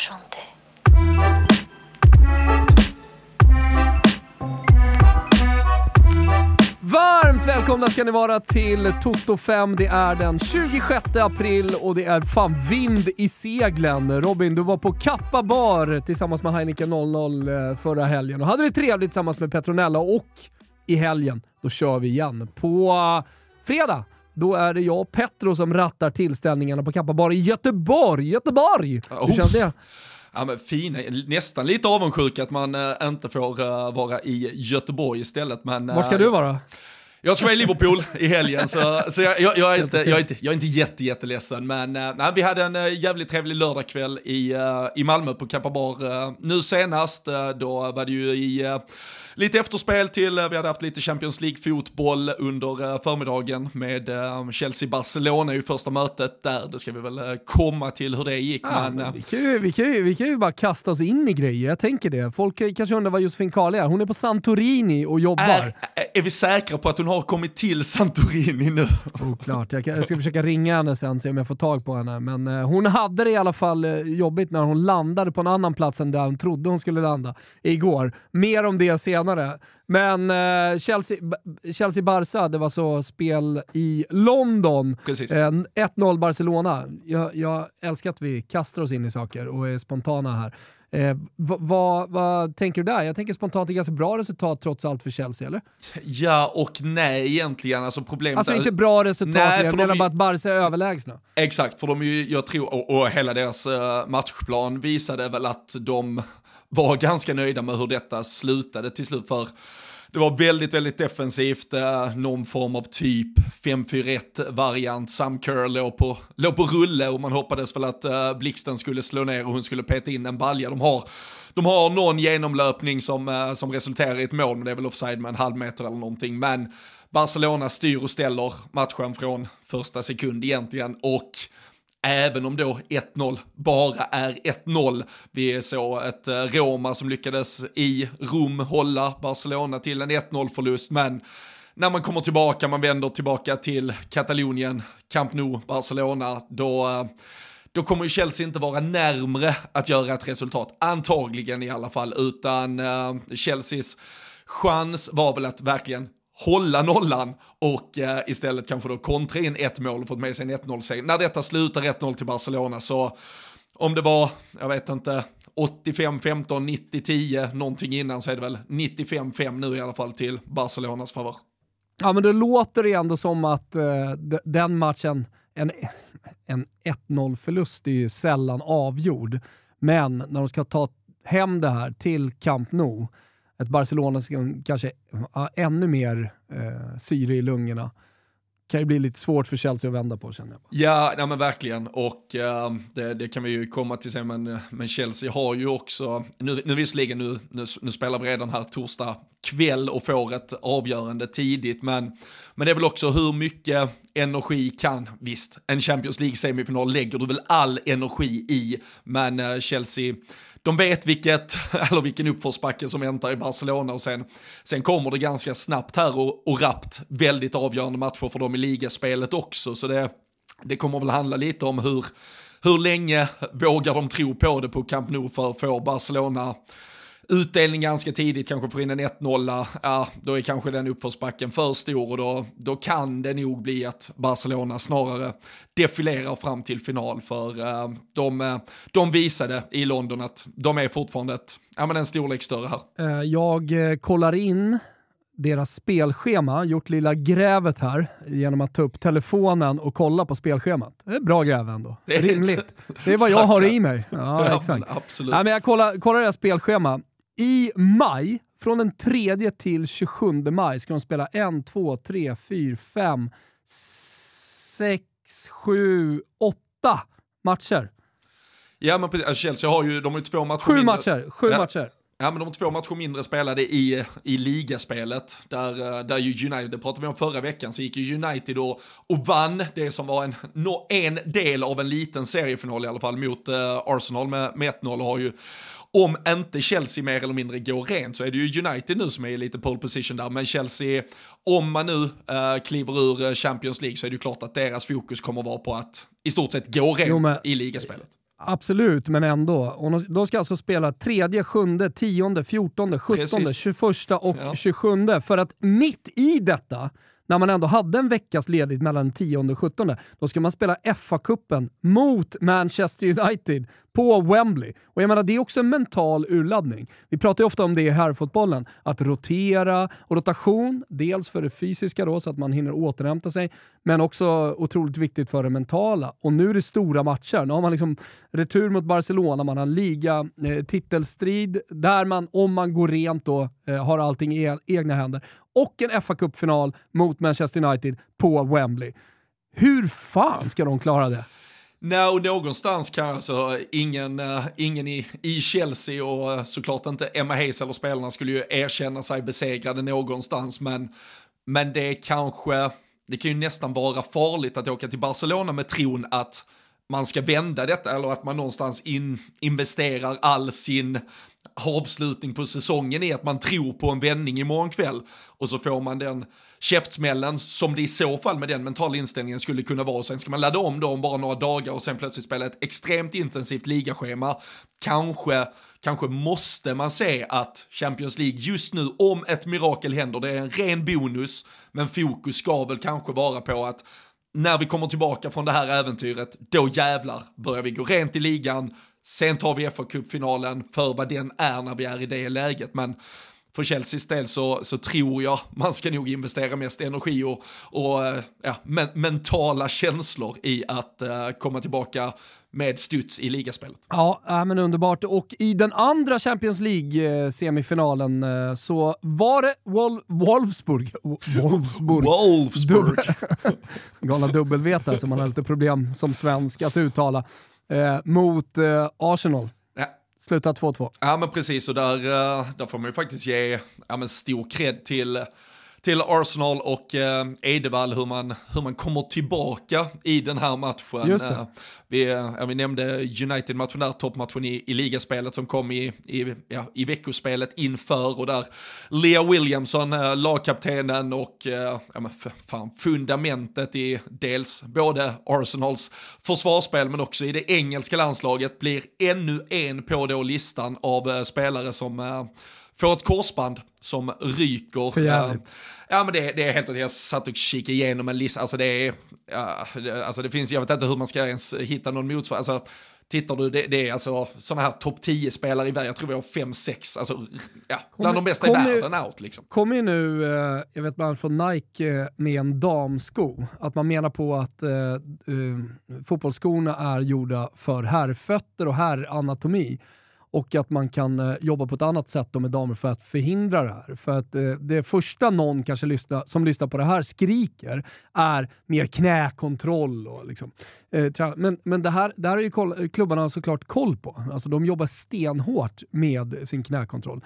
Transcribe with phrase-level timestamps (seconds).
[0.00, 0.40] chanter.
[6.80, 9.76] Varmt välkomna ska ni vara till Toto 5.
[9.76, 14.20] Det är den 26 april och det är fan vind i seglen.
[14.22, 18.62] Robin, du var på Kappa bar tillsammans med Heineken 00 eh, förra helgen och hade
[18.62, 20.26] det trevligt tillsammans med Petronella och
[20.86, 22.48] i helgen, då kör vi igen.
[22.54, 23.30] På eh,
[23.64, 28.28] fredag då är det jag och Petro som rattar tillställningarna på Kappa bar i Göteborg.
[28.28, 29.00] Göteborg!
[29.10, 29.72] Hur känns det?
[30.32, 35.20] Ja men fina, nästan lite avundsjuk att man äh, inte får äh, vara i Göteborg
[35.20, 35.64] istället.
[35.64, 36.58] Men, äh, Var ska du vara?
[37.22, 40.08] Jag ska vara i Liverpool i helgen, så, så jag, jag, jag, är inte, jag,
[40.08, 41.66] är inte, jag är inte jätte, jätteledsen.
[41.66, 44.54] Men nej, vi hade en jävligt trevlig lördagkväll i,
[44.96, 46.46] i Malmö på Kappa Bar.
[46.46, 47.24] Nu senast,
[47.60, 48.78] då var det ju i
[49.40, 54.08] lite efterspel till, vi hade haft lite Champions League-fotboll under förmiddagen med
[54.52, 56.68] Chelsea-Barcelona i första mötet där.
[56.72, 58.62] Det ska vi väl komma till hur det gick.
[58.64, 61.28] Ja, men, vi, kan ju, vi, kan ju, vi kan ju bara kasta oss in
[61.28, 62.32] i grejer, jag tänker det.
[62.32, 63.84] Folk kanske undrar vad Josefin Kahle är.
[63.84, 65.44] Hon är på Santorini och jobbar.
[65.44, 65.74] Är,
[66.14, 68.84] är vi säkra på att hon har kommit till Santorini nu?
[69.32, 69.72] Oklart.
[69.72, 72.20] Jag, jag ska försöka ringa henne sen, se om jag får tag på henne.
[72.20, 75.46] Men eh, hon hade det i alla fall eh, jobbigt när hon landade på en
[75.46, 78.12] annan plats än där hon trodde hon skulle landa igår.
[78.30, 79.29] Mer om det senare.
[79.86, 81.18] Men eh, Chelsea,
[81.72, 84.96] Chelsea-Barca, det var så spel i London.
[85.08, 86.84] Eh, 1-0 Barcelona.
[87.04, 90.54] Jag, jag älskar att vi kastar oss in i saker och är spontana här.
[90.92, 93.02] Eh, vad, vad, tänker du där?
[93.02, 95.60] Jag tänker spontant är ganska bra resultat trots allt för Chelsea, eller?
[96.04, 97.84] Ja och nej egentligen.
[97.84, 98.56] Alltså problemet Alltså är...
[98.56, 101.20] inte bra resultat, Nej, jag menar bara att Barca är överlägsna.
[101.34, 106.22] Exakt, för de jag tror, och, och hela deras eh, matchplan visade väl att de
[106.70, 109.28] var ganska nöjda med hur detta slutade till slut.
[109.28, 109.48] För
[110.12, 115.10] det var väldigt, väldigt defensivt, eh, någon form av typ 5-4-1-variant.
[115.10, 119.02] Sam Kerr låg på, låg på rulle och man hoppades väl att eh, Blixten skulle
[119.02, 120.70] slå ner och hon skulle peta in en balja.
[120.70, 121.08] De har,
[121.54, 124.86] de har någon genomlöpning som, eh, som resulterar i ett mål, men det är väl
[124.86, 126.38] offside med en halv meter eller någonting.
[126.38, 126.72] Men
[127.10, 131.30] Barcelona styr och ställer matchen från första sekund egentligen och
[132.02, 134.32] Även om då 1-0 bara är
[134.64, 135.04] 1-0.
[135.30, 140.90] Vi såg ett eh, Roma som lyckades i Rom hålla Barcelona till en 1-0 förlust,
[140.90, 141.20] men
[141.74, 147.04] när man kommer tillbaka, man vänder tillbaka till Katalonien, Camp Nou, Barcelona, då, eh,
[147.72, 152.14] då kommer ju Chelsea inte vara närmre att göra ett resultat, antagligen i alla fall,
[152.16, 153.96] utan eh, Chelseas
[154.46, 156.08] chans var väl att verkligen
[156.44, 160.52] hålla nollan och eh, istället kanske då kontra in ett mål och fått med sig
[160.52, 161.02] en 1-0 seger.
[161.02, 163.16] När detta slutar 1-0 till Barcelona så
[163.74, 164.30] om det var,
[164.60, 165.24] jag vet inte,
[165.84, 166.44] 85-15,
[166.92, 171.36] 90-10 någonting innan så är det väl 95-5 nu i alla fall till Barcelonas favör.
[172.00, 174.12] Ja, men det låter ändå som att eh,
[174.44, 175.72] den matchen, en,
[176.46, 176.66] en
[177.08, 179.40] 1-0 förlust är ju sällan avgjord.
[179.78, 180.88] Men när de ska ta
[181.24, 183.06] hem det här till Camp Nou,
[183.60, 184.92] ett Barcelona som kanske
[185.32, 187.90] har ännu mer eh, syre i lungorna,
[188.70, 190.60] kan ju bli lite svårt för Chelsea att vända på känner jag.
[190.70, 191.86] Ja, nej men verkligen.
[191.86, 195.66] Och äh, det, det kan vi ju komma till sen, men, men Chelsea har ju
[195.66, 199.16] också, nu, nu visserligen, nu, nu, nu spelar vi redan här torsdag
[199.46, 202.12] kväll och får ett avgörande tidigt, men,
[202.54, 207.26] men det är väl också hur mycket energi kan, visst, en Champions League-semifinal lägger du
[207.26, 210.14] väl all energi i, men äh, Chelsea
[210.62, 211.56] de vet vilket,
[211.90, 214.24] eller vilken uppförsbacke som väntar i Barcelona och sen,
[214.64, 218.58] sen kommer det ganska snabbt här och, och rappt väldigt avgörande matcher för dem i
[218.58, 219.74] ligaspelet också.
[219.74, 220.10] Så det,
[220.62, 222.04] det kommer väl handla lite om hur,
[222.62, 226.54] hur länge vågar de tro på det på Camp Nou för att få Barcelona
[227.30, 231.72] utdelning ganska tidigt, kanske får in en 1-0, ja, då är kanske den uppförsbacken för
[231.72, 235.32] stor och då, då kan det nog bli att Barcelona snarare
[235.76, 238.56] defilerar fram till final för eh, de, eh,
[238.92, 242.80] de visade i London att de är fortfarande ett, ja, men en storlek större här.
[242.98, 244.78] Eh, jag eh, kollar in
[245.36, 250.94] deras spelschema, gjort lilla grävet här genom att ta upp telefonen och kolla på spelschemat.
[251.04, 251.96] Det är bra gräv ändå.
[252.06, 252.74] Det är Rimligt.
[253.04, 254.04] Det är vad jag har i mig.
[254.10, 254.68] Ja, Ja, exakt.
[254.68, 255.30] men absolut.
[255.34, 257.00] Nej, men jag kollar, kollar deras spelschema.
[257.40, 262.76] I maj, från den 3 till 27 maj, ska de spela 1, 2, 3, 4,
[262.76, 263.30] 5,
[263.64, 265.02] 6,
[265.50, 266.56] 7, 8
[267.44, 267.90] matcher.
[268.78, 270.94] Ja men precis, alltså Chelsea har ju, de har ju två matcher Sju mindre.
[270.96, 271.30] matcher.
[271.30, 271.58] Sju Ja.
[271.58, 271.90] matcher.
[272.22, 275.38] Ja men de två matcher mindre spelade i, i ligaspelet.
[275.48, 278.58] Där, eh, där ju United, det pratade vi om förra veckan, så gick ju United
[278.58, 280.34] och, och vann det som var en,
[280.88, 284.98] en del av en liten seriefinal i alla fall mot eh, Arsenal med, med 1-0
[285.00, 285.32] och har ju
[285.92, 289.24] om inte Chelsea mer eller mindre går rent så är det ju United nu som
[289.24, 290.30] är i lite pole position där.
[290.30, 291.02] Men Chelsea,
[291.46, 294.54] om man nu eh, kliver ur eh, Champions League så är det ju klart att
[294.54, 298.08] deras fokus kommer vara på att i stort sett gå rent Jo, men- i ligaspelet.
[298.42, 299.66] Absolut, men ändå.
[299.66, 304.54] Och de ska alltså spela tredje, sjunde, tionde, fjortonde, sjuttonde, tjugoförsta och ja.
[304.54, 305.20] 27.
[305.20, 306.90] För att mitt i detta
[307.30, 310.52] när man ändå hade en veckas ledigt mellan den 10 och 17, då ska man
[310.52, 314.72] spela FA-cupen mot Manchester United på Wembley.
[314.86, 316.90] Och jag menar, det är också en mental urladdning.
[317.08, 321.50] Vi pratar ju ofta om det i herrfotbollen, att rotera och rotation, dels för det
[321.50, 323.50] fysiska då, så att man hinner återhämta sig,
[323.82, 326.12] men också otroligt viktigt för det mentala.
[326.22, 327.46] Och nu är det stora matcher.
[327.46, 327.96] Nu har man liksom
[328.32, 333.48] retur mot Barcelona, man har liga, eh, titelstrid, där man, om man går rent då,
[333.66, 335.20] eh, har allting i e-, egna händer.
[335.54, 338.92] Och en fa Cup-final mot Manchester United på Wembley.
[339.52, 341.24] Hur fan ska de klara det?
[341.82, 347.06] Nej, och någonstans kan alltså ingen, eh, ingen i, i Chelsea och eh, såklart inte
[347.06, 350.88] Emma Hayes eller spelarna skulle ju erkänna sig besegrade någonstans, men,
[351.46, 352.70] men det kanske,
[353.08, 356.44] det kan ju nästan vara farligt att åka till Barcelona med tron att
[356.88, 361.00] man ska vända detta eller att man någonstans in, investerar all sin
[361.66, 365.80] avslutning på säsongen i att man tror på en vändning imorgon kväll och så får
[365.80, 366.24] man den
[366.60, 370.02] käftsmällen som det i så fall med den mentala inställningen skulle kunna vara.
[370.02, 372.64] Sen ska man ladda om då om bara några dagar och sen plötsligt spela ett
[372.64, 374.36] extremt intensivt ligaschema.
[374.80, 375.46] Kanske,
[375.80, 380.36] kanske måste man se att Champions League just nu, om ett mirakel händer, det är
[380.36, 383.84] en ren bonus, men fokus ska väl kanske vara på att
[384.34, 388.20] när vi kommer tillbaka från det här äventyret, då jävlar börjar vi gå rent i
[388.20, 392.28] ligan, sen tar vi fa Cup-finalen för vad den är när vi är i det
[392.28, 392.94] läget, men
[393.56, 398.06] för Chelseas del så, så tror jag man ska nog investera mest energi och, och
[398.06, 402.12] eh, ja, men, mentala känslor i att uh, komma tillbaka
[402.52, 403.78] med studs i ligaspelet.
[403.88, 405.04] Ja, äh, men underbart.
[405.04, 410.94] Och i den andra Champions League-semifinalen eh, så var det Wol Wolfsburg.
[411.02, 412.04] Wolfsburg.
[412.04, 412.98] Wolfsburg.
[414.00, 417.24] Galna dubbelveta som man har lite problem som svensk att uttala.
[417.70, 419.48] Eh, mot eh, Arsenal.
[420.28, 420.90] Slutat 2-2.
[421.00, 423.58] Ja men precis, och där, eh, där får man ju faktiskt ge
[423.88, 425.16] ja, men stor cred till
[425.82, 431.12] till Arsenal och eh, Edevall hur man, hur man kommer tillbaka i den här matchen.
[431.12, 431.46] Eh,
[431.88, 436.64] vi, ja, vi nämnde United-matchen där, toppmatchen i, i ligaspelet som kom i, i, ja,
[436.74, 438.44] i veckospelet inför och där
[438.88, 442.10] Lea Williamson, eh, lagkaptenen och eh, ja, men
[442.46, 445.90] fan, fundamentet i dels både Arsenals
[446.22, 451.22] försvarsspel men också i det engelska landslaget blir ännu en på då listan av eh,
[451.22, 452.24] spelare som eh,
[452.80, 454.90] får ett korsband som ryker.
[454.90, 455.54] För jävligt.
[455.88, 458.56] Ja men det, det är helt att jag satt och kikade igenom en lista, alltså
[458.56, 458.94] det är,
[459.80, 462.68] det, alltså det finns, jag vet inte hur man ska ens hitta någon motsvarighet, alltså
[463.08, 466.14] tittar du, det, det är alltså sådana här topp 10-spelare i världen, jag tror vi
[466.14, 467.26] har 5-6, alltså
[467.68, 469.44] ja, bland de bästa i världen out liksom.
[469.48, 473.74] Kommer ju nu, eh, jag vet bland annat från Nike eh, med en damsko, att
[473.74, 474.98] man menar på att eh, eh,
[476.06, 479.78] fotbollsskorna är gjorda för herrfötter och herranatomi
[480.32, 483.62] och att man kan eh, jobba på ett annat sätt med damer för att förhindra
[483.62, 483.94] det här.
[483.96, 488.48] För att eh, det första någon kanske lyssna, som lyssnar på det här skriker är
[488.66, 490.08] mer knäkontroll.
[490.08, 490.50] Och liksom,
[490.90, 494.24] eh, men men det, här, det här är ju koll, klubbarna såklart koll på.
[494.32, 497.24] Alltså, de jobbar stenhårt med sin knäkontroll.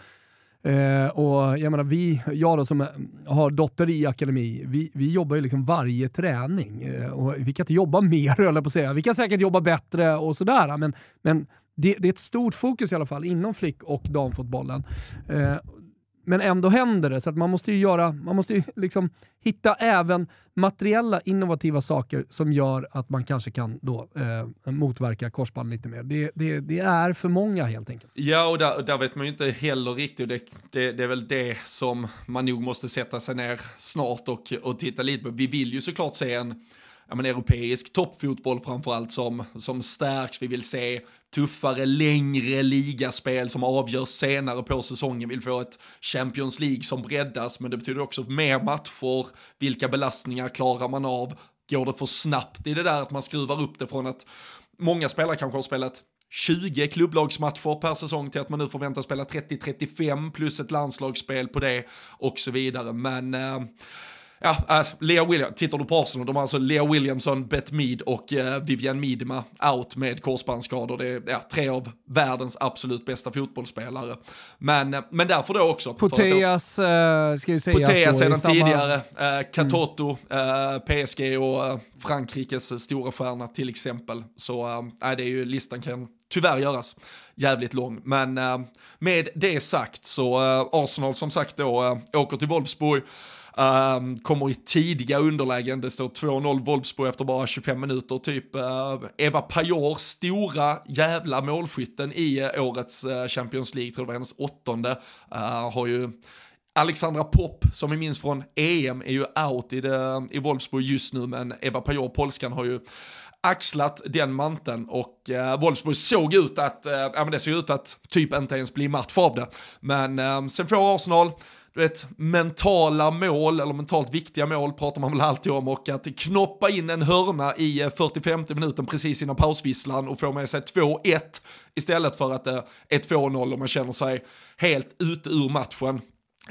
[0.65, 2.87] Eh, och jag menar, vi, jag då som eh,
[3.27, 6.83] har dotter i akademi, vi, vi jobbar ju liksom varje träning.
[6.83, 8.93] Eh, och vi kan inte jobba mer, höll jag på att säga.
[8.93, 12.93] Vi kan säkert jobba bättre och sådär, men, men det, det, är ett stort fokus
[12.93, 14.85] i alla fall inom flick och damfotbollen.
[15.29, 15.57] Eh,
[16.27, 19.75] men ändå händer det, så att man måste ju göra, man måste ju liksom hitta
[19.75, 25.89] även materiella innovativa saker som gör att man kanske kan då eh, motverka korsband lite
[25.89, 26.03] mer.
[26.03, 28.13] Det, det, det, är för många helt enkelt.
[28.15, 31.29] Ja, och där, där vet man ju inte heller riktigt, det, det, det, är väl
[31.29, 35.31] det som man nog måste sätta sig ner snart och, och titta lite på.
[35.31, 36.65] Vi vill ju såklart se en
[37.15, 40.43] ja, men, europeisk toppfotboll framförallt som, som stärks.
[40.43, 41.01] Vi vill se
[41.35, 45.29] tuffare, längre ligaspel som avgörs senare på säsongen.
[45.29, 49.27] Vi vill få ett Champions League som breddas, men det betyder också mer matcher.
[49.59, 51.35] Vilka belastningar klarar man av?
[51.71, 54.27] Går det för snabbt i det där att man skruvar upp det från att
[54.79, 59.25] många spelare kanske har spelat 20 klubblagsmatcher per säsong till att man nu förväntas spela
[59.25, 62.93] 30-35 plus ett landslagsspel på det och så vidare.
[62.93, 63.61] Men eh,
[64.41, 68.03] ja, äh, Lea Williams, tittar du på Arsenal, de har alltså Lea Williamson, Beth Mead
[68.03, 70.99] och uh, Vivian Miedema out med korsbandsskador.
[70.99, 74.17] Det är ja, tre av världens absolut bästa fotbollsspelare.
[74.59, 75.95] Men, uh, men därför då också.
[75.95, 76.85] Poteas, uh,
[77.39, 78.55] ska ju sägas Poteas sedan samma...
[78.55, 80.81] tidigare, uh, Katoto, mm.
[80.81, 84.25] PSG och Frankrikes stora stjärna till exempel.
[84.37, 86.97] Så uh, det är ju listan kan tyvärr göras
[87.35, 88.01] jävligt lång.
[88.05, 88.35] Men
[88.99, 90.39] med det sagt så
[90.73, 93.03] Arsenal som sagt då åker till Wolfsburg
[93.57, 98.19] Um, kommer i tidiga underlägen, det står 2-0 Wolfsburg efter bara 25 minuter.
[98.19, 98.57] Typ.
[98.57, 98.63] Uh,
[99.19, 104.35] Eva Pajor, stora jävla målskytten i uh, årets uh, Champions League, tror det var hennes
[104.39, 104.99] åttonde,
[105.73, 106.11] har ju
[106.75, 111.15] Alexandra Popp, som vi minns från EM, är ju out i, det, i Wolfsburg just
[111.15, 112.81] nu, men Eva Pajor, polskan, har ju
[113.41, 114.87] axlat den manteln.
[114.89, 118.57] Och eh, Wolfsburg såg ut att, eh, ja men det såg ut att typ inte
[118.57, 119.47] ens bli match av det.
[119.81, 121.31] Men eh, sen får Arsenal,
[121.75, 126.19] du vet, mentala mål, eller mentalt viktiga mål pratar man väl alltid om, och att
[126.19, 130.61] knoppa in en hörna i eh, 45 minuten precis innan pausvisslan och få med sig
[130.61, 131.21] 2-1
[131.75, 134.25] istället för att det är 2-0 och man känner sig
[134.57, 136.01] helt ute ur matchen.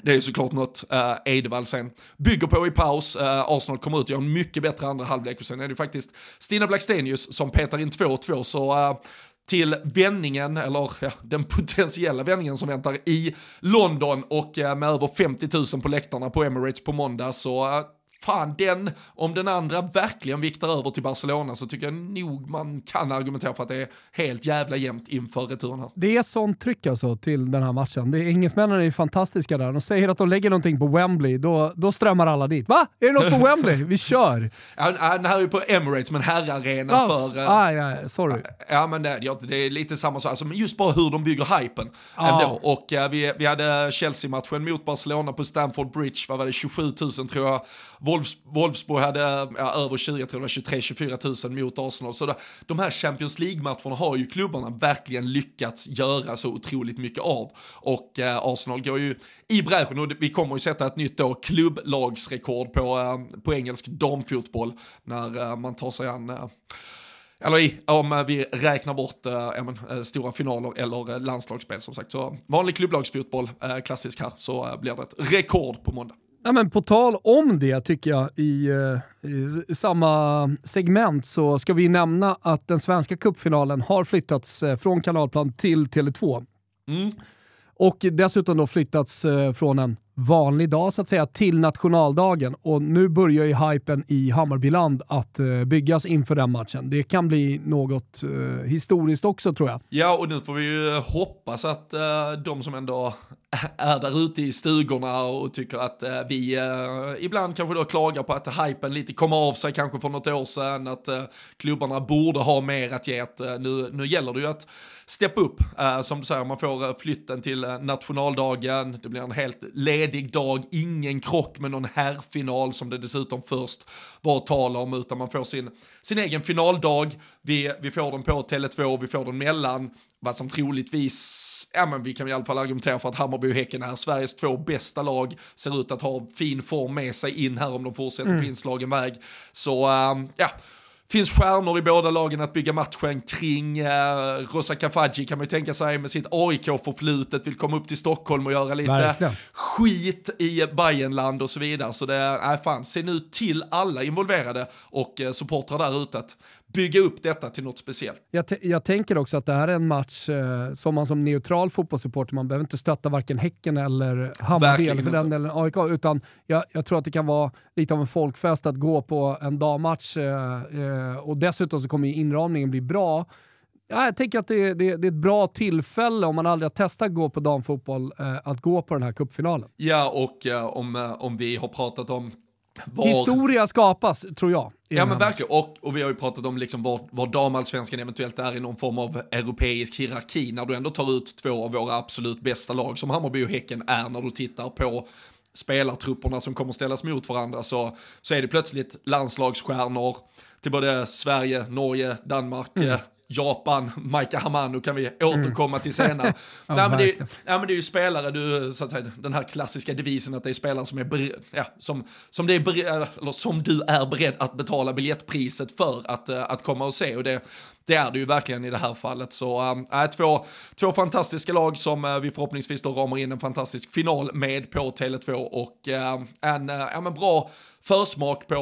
[0.01, 3.15] Det är såklart något uh, Eidevall sen bygger på i paus.
[3.15, 5.75] Uh, Arsenal kommer ut och gör en mycket bättre andra halvlek och sen är det
[5.75, 8.97] faktiskt Stina Blackstenius som petar in 2-2 så uh,
[9.45, 15.07] till vändningen, eller ja, den potentiella vändningen som väntar i London och eh, med över
[15.07, 17.83] 50 000 på läktarna på Emirates på måndag så eh,
[18.23, 22.81] fan den, om den andra verkligen viktar över till Barcelona så tycker jag nog man
[22.81, 25.89] kan argumentera för att det är helt jävla jämnt inför returen här.
[25.95, 28.11] Det är sånt tryck alltså till den här matchen.
[28.11, 29.71] Det är, engelsmännen är ju fantastiska där.
[29.71, 32.69] De säger att de lägger någonting på Wembley, då, då strömmar alla dit.
[32.69, 32.87] Va?
[32.99, 33.83] Är det något på Wembley?
[33.83, 34.49] Vi kör!
[34.77, 37.39] Ja, den här är ju på Emirates, men herrarena ja, för...
[37.39, 38.41] Ah, ja, sorry.
[38.69, 41.89] Ja, men det, det är lite samma sak, alltså, just bara hur de bygger hypen
[42.15, 42.41] ah.
[42.41, 42.59] ändå.
[42.63, 46.83] Och uh, vi, vi hade Chelsea-matchen mot Barcelona på Stamford Bridge, vad var det, 27
[46.83, 47.61] 000 tror jag.
[48.13, 49.19] Wolfs, Wolfsburg hade
[49.57, 52.13] ja, över 20, jag tror det var 23-24 000 mot Arsenal.
[52.13, 57.23] Så det, de här Champions League-matcherna har ju klubbarna verkligen lyckats göra så otroligt mycket
[57.23, 57.51] av.
[57.75, 59.15] Och eh, Arsenal går ju
[59.49, 63.87] i bräschen och vi kommer ju sätta ett nytt då klubblagsrekord på, eh, på engelsk
[63.87, 66.47] damfotboll när eh, man tar sig an eh,
[67.39, 71.93] eller i, om eh, vi räknar bort äh, men, eh, stora finaler eller landslagsspel som
[71.93, 72.11] sagt.
[72.11, 76.15] Så vanlig klubblagsfotboll, äh, klassisk här, så äh, blir det ett rekord på måndag.
[76.45, 79.29] Ja, men på tal om det tycker jag, i, eh,
[79.69, 85.01] i, samma segment så ska vi nämna att den svenska cupfinalen har flyttats eh, från
[85.01, 86.45] kanalplan till Tele2.
[86.87, 87.11] Mm.
[87.75, 92.81] Och dessutom då flyttats eh, från en vanlig dag så att säga till nationaldagen och
[92.81, 96.89] nu börjar ju hypen i Hammarbyland att uh, byggas inför den matchen.
[96.89, 99.81] Det kan bli något uh, historiskt också tror jag.
[99.89, 103.13] Ja, och nu får vi ju eh, hoppas att uh, de som ändå
[103.77, 106.59] är där ute i stugorna och tycker att vi
[107.19, 110.45] ibland kanske då klagar på att hypen lite kom av sig kanske för något år
[110.45, 111.09] sedan, att
[111.57, 113.19] klubbarna borde ha mer att ge.
[113.19, 114.67] Att, nu, nu gäller det ju att
[115.05, 115.59] steppa upp,
[116.03, 120.63] som du säger, man får flytten till nationaldagen, det blir en helt led ledig dag,
[120.71, 123.89] ingen krock med någon herrfinal som det dessutom först
[124.21, 125.69] var tal om, utan man får sin,
[126.01, 127.19] sin egen finaldag.
[127.41, 132.03] Vi, vi får den på Tele2, vi får den mellan vad som troligtvis, ja men
[132.03, 135.01] vi kan i alla fall argumentera för att Hammarby och Häcken är Sveriges två bästa
[135.01, 138.41] lag, ser ut att ha fin form med sig in här om de fortsätter mm.
[138.41, 139.13] på inslagen väg.
[139.51, 140.49] Så uh, ja,
[141.13, 143.79] finns stjärnor i båda lagen att bygga matchen kring.
[143.79, 147.97] Eh, Rosa Kafaji kan man ju tänka sig med sitt AIK-förflutet, vill komma upp till
[147.97, 149.33] Stockholm och göra lite Verkligen.
[149.53, 151.93] skit i Bayernland och så vidare.
[151.93, 156.19] Så det är, äh, fan, se nu till alla involverade och eh, supportrar där ute
[156.19, 156.35] att
[156.73, 158.21] bygga upp detta till något speciellt.
[158.31, 161.69] Jag, jag, tänker också att det här är en match eh, som man som neutral
[161.69, 166.21] fotbollssupporter, man behöver inte stötta varken Häcken eller Hammarby eller för den delen AIK, utan
[166.47, 169.59] jag, jag, tror att det kan vara lite av en folkfest att gå på en
[169.59, 173.25] dammatch eh, eh, och dessutom så kommer inramningen bli bra.
[173.87, 176.75] Ja, jag tänker att det, det, det, är ett bra tillfälle om man aldrig har
[176.75, 179.69] testat att gå på damfotboll, eh, att gå på den här cupfinalen.
[179.77, 182.31] Ja, och eh, om, eh, om vi har pratat om
[182.85, 183.05] var...
[183.05, 184.71] Historia skapas, tror jag.
[184.87, 188.39] Ja men verkligen, och, och vi har ju pratat om liksom var, var damallsvenskan eventuellt
[188.39, 191.95] är i någon form av europeisk hierarki, när du ändå tar ut två av våra
[191.95, 195.07] absolut bästa lag, som Hammarby och Häcken är när du tittar på
[195.53, 200.17] spelartrupperna som kommer ställas mot varandra, så, så är det plötsligt landslagsstjärnor
[200.63, 202.89] till både Sverige, Norge, Danmark, mm.
[202.89, 206.33] Eh, Japan, Maika Hamano kan vi återkomma till senare.
[206.67, 209.33] ja, nej, men det, nej, men det är ju spelare, du, så att säga, den
[209.33, 212.59] här klassiska devisen att det är spelare som är bered, ja, som, som, det är
[212.59, 216.93] bered, eller som du är beredd att betala biljettpriset för att, eh, att komma och
[216.93, 217.15] se.
[217.15, 217.41] Och det,
[217.85, 219.33] det är det ju verkligen i det här fallet.
[219.33, 219.61] Så
[219.91, 224.31] äh, två, två fantastiska lag som äh, vi förhoppningsvis då ramar in en fantastisk final
[224.33, 227.49] med på Tele2 och äh, en äh, men bra
[227.81, 228.55] försmak på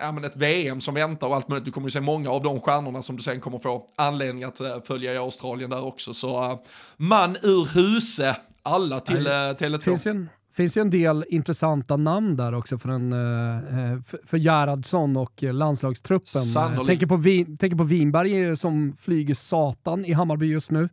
[0.00, 1.64] äh, men ett VM som väntar och allt möjligt.
[1.64, 4.60] Du kommer ju se många av de stjärnorna som du sen kommer få anledning att
[4.60, 6.14] äh, följa i Australien där också.
[6.14, 6.58] Så äh,
[6.96, 12.78] man ur huse, alla till äh, Tele2 finns ju en del intressanta namn där också
[12.78, 16.42] för, en, uh, för Gerhardsson och landslagstruppen.
[16.42, 16.86] Sannolikt.
[16.86, 20.88] Tänker på, Vin, tänker på Winberg som flyger satan i Hammarby just nu.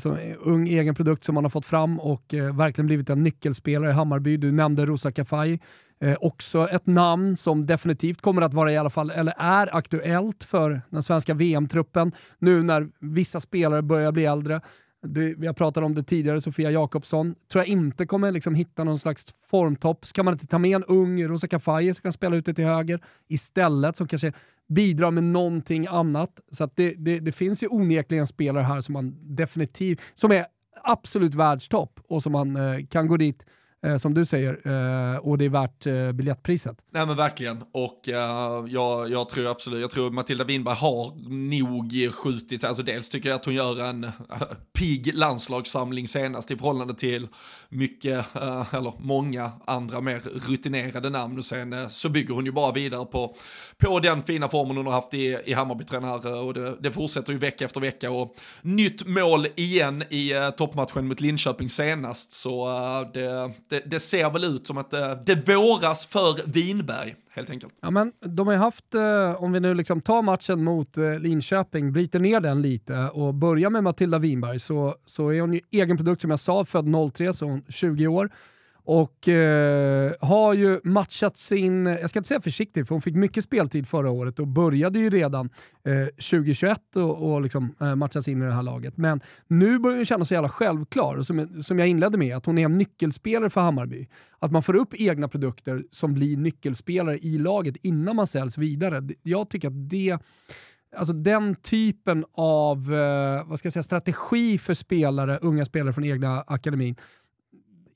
[0.00, 3.94] Så, ung egen produkt som man har fått fram och verkligen blivit en nyckelspelare i
[3.94, 4.36] Hammarby.
[4.36, 5.60] Du nämnde Rosa Kafaj.
[6.02, 10.44] Eh, också ett namn som definitivt kommer att vara i alla fall, eller är aktuellt
[10.44, 14.60] för den svenska VM-truppen nu när vissa spelare börjar bli äldre.
[15.06, 17.34] Det, vi har pratat om det tidigare, Sofia Jakobsson.
[17.52, 20.06] Tror jag inte kommer liksom hitta någon slags formtopp.
[20.06, 23.00] Ska man inte ta med en ung Rosa Kafaji som kan spela ute till höger
[23.28, 24.32] istället, som kanske
[24.68, 26.40] bidrar med någonting annat.
[26.50, 30.46] Så det, det, det, finns ju onekligen spelare här som man definitivt, som är
[30.84, 33.46] absolut världstopp och som man eh, kan gå dit
[33.82, 36.76] eh, som du säger, eh, och det är värt eh, biljettpriset.
[36.90, 41.12] Nej men verkligen, och eh, jag, jag, tror absolut, jag tror Matilda Winberg har
[41.50, 44.10] nog skjutit, alltså dels tycker jag att hon gör en uh,
[44.72, 47.28] pigg landslagssamling senast i förhållande till
[47.68, 51.38] mycket, eh, eller många andra mer rutinerade namn.
[51.38, 53.34] Och sen så bygger hon ju bara vidare på,
[53.78, 57.32] på den fina formen hon har haft i, i Hammarbyträn här och det, det, fortsätter
[57.32, 58.10] ju vecka efter vecka.
[58.10, 62.32] Och nytt mål igen i toppmatchen mot Linköping senast.
[62.32, 62.68] Så
[63.14, 67.74] det, det, det, ser väl ut som att det, det våras för Vinberg helt enkelt.
[67.80, 71.18] Ja, men de har ju haft, eh, om vi nu liksom tar matchen mot eh,
[71.18, 75.60] Linköping, bryter ner den lite och börjar med Matilda Winberg så, så är hon ju
[75.70, 78.30] egen produkt som jag sa, född 03, så hon 20 år.
[78.84, 83.44] Och eh, har ju matchat sin, jag ska inte säga försiktigt, för hon fick mycket
[83.44, 85.50] speltid förra året och började ju redan
[85.84, 88.96] eh, 2021 och, och liksom, eh, matchas in i det här laget.
[88.96, 92.58] Men nu börjar hon känna sig jävla självklar, som, som jag inledde med, att hon
[92.58, 94.08] är en nyckelspelare för Hammarby.
[94.38, 99.08] Att man får upp egna produkter som blir nyckelspelare i laget innan man säljs vidare.
[99.22, 100.18] Jag tycker att det
[100.96, 106.04] Alltså den typen av eh, vad ska jag säga, strategi för spelare, unga spelare från
[106.04, 106.96] egna akademin,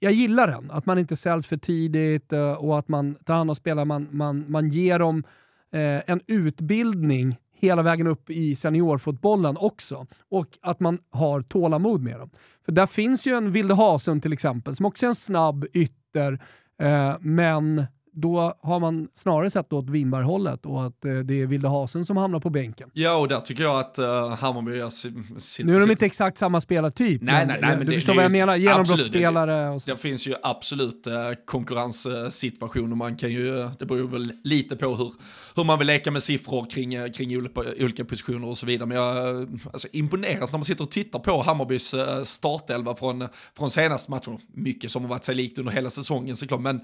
[0.06, 0.70] jag gillar den.
[0.70, 4.08] Att man inte säljs för tidigt eh, och att man tar hand om spelare, man,
[4.10, 5.24] man, man ger dem
[5.72, 10.06] eh, en utbildning hela vägen upp i seniorfotbollen också.
[10.30, 12.30] Och att man har tålamod med dem.
[12.64, 16.32] För där finns ju en Vilde Hasund till exempel, som också är en snabb ytter,
[16.82, 17.86] eh, men
[18.18, 22.16] då har man snarare sett åt Winberg-hållet och att eh, det är Vilde Hasen som
[22.16, 22.90] hamnar på bänken.
[22.92, 26.06] Ja, och där tycker jag att uh, Hammarby gör sin, sin, Nu är de inte
[26.06, 27.22] exakt samma spelartyp.
[27.22, 27.76] Nej, nej, nej.
[27.76, 29.90] Men du det, förstår det, vad jag menar, genombrottsspelare och så.
[29.90, 31.12] Det finns ju absolut uh,
[31.44, 35.12] konkurrenssituationer, man kan ju, det beror väl lite på hur,
[35.56, 38.88] hur man vill leka med siffror kring, kring olika, olika positioner och så vidare.
[38.88, 44.10] Men jag alltså, imponeras när man sitter och tittar på Hammarbys startelva från, från senaste
[44.10, 44.38] matchen.
[44.54, 46.80] Mycket som har varit sig likt under hela säsongen såklart, men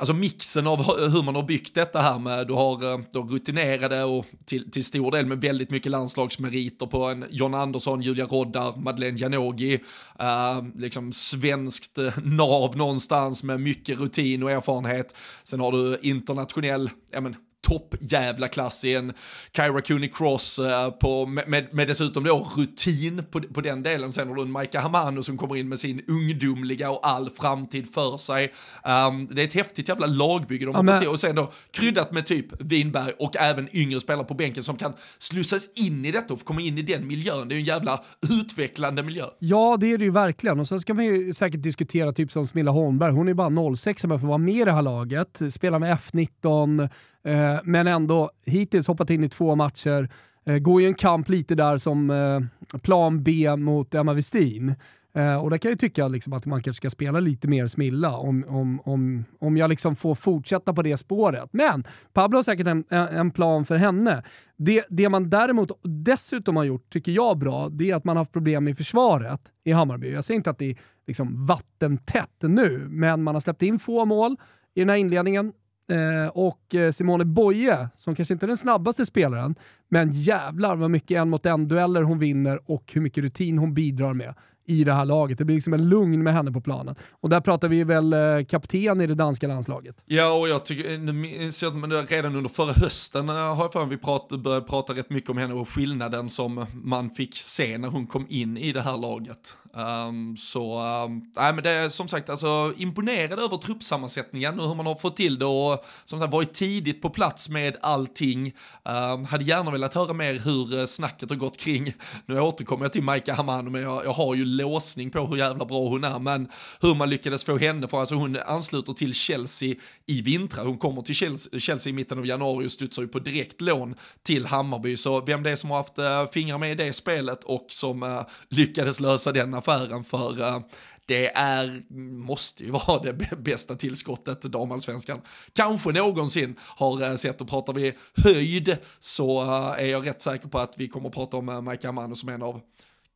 [0.00, 0.78] alltså mixen av
[1.12, 4.84] hur man har byggt detta här med, du har eh, då rutinerade och till, till
[4.84, 10.26] stor del med väldigt mycket landslagsmeriter på en John Andersson, Julia Roddar, Madeleine Janogy, uh,
[10.26, 15.14] eh, liksom svenskt eh, nav någonstans med mycket rutin och erfarenhet.
[15.44, 19.12] Sen har du internationell, ja men toppjävla klass i en
[19.56, 24.12] Kyra Cooney Cross uh, på, med, med dessutom då rutin på, på den delen.
[24.12, 27.94] Sen har du en Maika Hamano som kommer in med sin ungdomliga och all framtid
[27.94, 28.52] för sig.
[28.84, 31.52] Um, det är ett häftigt jävla lagbygge de har ja, fått till och sen då
[31.70, 36.10] kryddat med typ Winberg och även yngre spelare på bänken som kan slussas in i
[36.10, 37.48] detta och komma in i den miljön.
[37.48, 39.24] Det är ju en jävla utvecklande miljö.
[39.38, 40.60] Ja, det är det ju verkligen.
[40.60, 43.12] Och sen ska man ju säkert diskutera typ som Smilla Holmberg.
[43.12, 45.42] Hon är bara 06 som får vara med i det här laget.
[45.50, 46.88] Spelar med F19, Eh,
[47.24, 50.08] Eh, men ändå hittills hoppat in i två matcher.
[50.46, 54.74] Eh, går ju en kamp lite där som eh, plan B mot Emma Westin.
[55.16, 58.16] Uh, och där kan jag tycka liksom att man kanske ska spela lite mer Smilla
[58.16, 61.48] om, om, om, om jag liksom får fortsätta på det spåret.
[61.52, 64.22] Men Pablo har säkert en, en plan för henne.
[64.56, 68.20] Det, det man däremot dessutom har gjort, tycker jag bra, det är att man har
[68.20, 70.12] haft problem i försvaret i Hammarby.
[70.12, 74.04] Jag säger inte att det är liksom vattentätt nu, men man har släppt in få
[74.04, 74.36] mål
[74.74, 75.52] i den här inledningen.
[75.90, 79.54] Eh, och eh, Simone Boye, som kanske inte är den snabbaste spelaren,
[79.88, 84.14] men jävlar vad mycket en mot en-dueller hon vinner och hur mycket rutin hon bidrar
[84.14, 84.34] med
[84.70, 85.38] i det här laget.
[85.38, 86.94] Det blir liksom en lugn med henne på planen.
[87.10, 90.02] Och där pratar vi väl eh, kapten i det danska landslaget.
[90.06, 94.28] Ja, och jag tycker, eh, redan under förra hösten har jag för mig vi prat,
[94.28, 98.26] började prata rätt mycket om henne och skillnaden som man fick se när hon kom
[98.28, 99.56] in i det här laget.
[99.72, 104.74] Um, så, um, nej men det är som sagt alltså imponerad över truppsammansättningen och hur
[104.74, 108.54] man har fått till det och som sagt varit tidigt på plats med allting.
[108.82, 111.94] Um, hade gärna velat höra mer hur eh, snacket har gått kring,
[112.26, 115.64] nu återkommer jag till Maika Hamano men jag, jag, har ju låsning på hur jävla
[115.64, 116.48] bra hon är, men
[116.80, 119.74] hur man lyckades få henne, för alltså hon ansluter till Chelsea
[120.06, 123.18] i vintrar, hon kommer till Chelsea, Chelsea i mitten av januari och studsar ju på
[123.18, 126.74] direkt lån till Hammarby, så vem det är som har haft uh, fingrar med i
[126.74, 130.60] det spelet och som uh, lyckades lösa den affären för eh,
[131.06, 131.82] det är,
[132.18, 135.20] måste ju vara det bästa tillskottet damallsvenskan
[135.52, 137.40] kanske någonsin har eh, sett.
[137.40, 141.14] Och pratar vi höjd så eh, är jag rätt säker på att vi kommer att
[141.14, 142.60] prata om Mike Amano som en av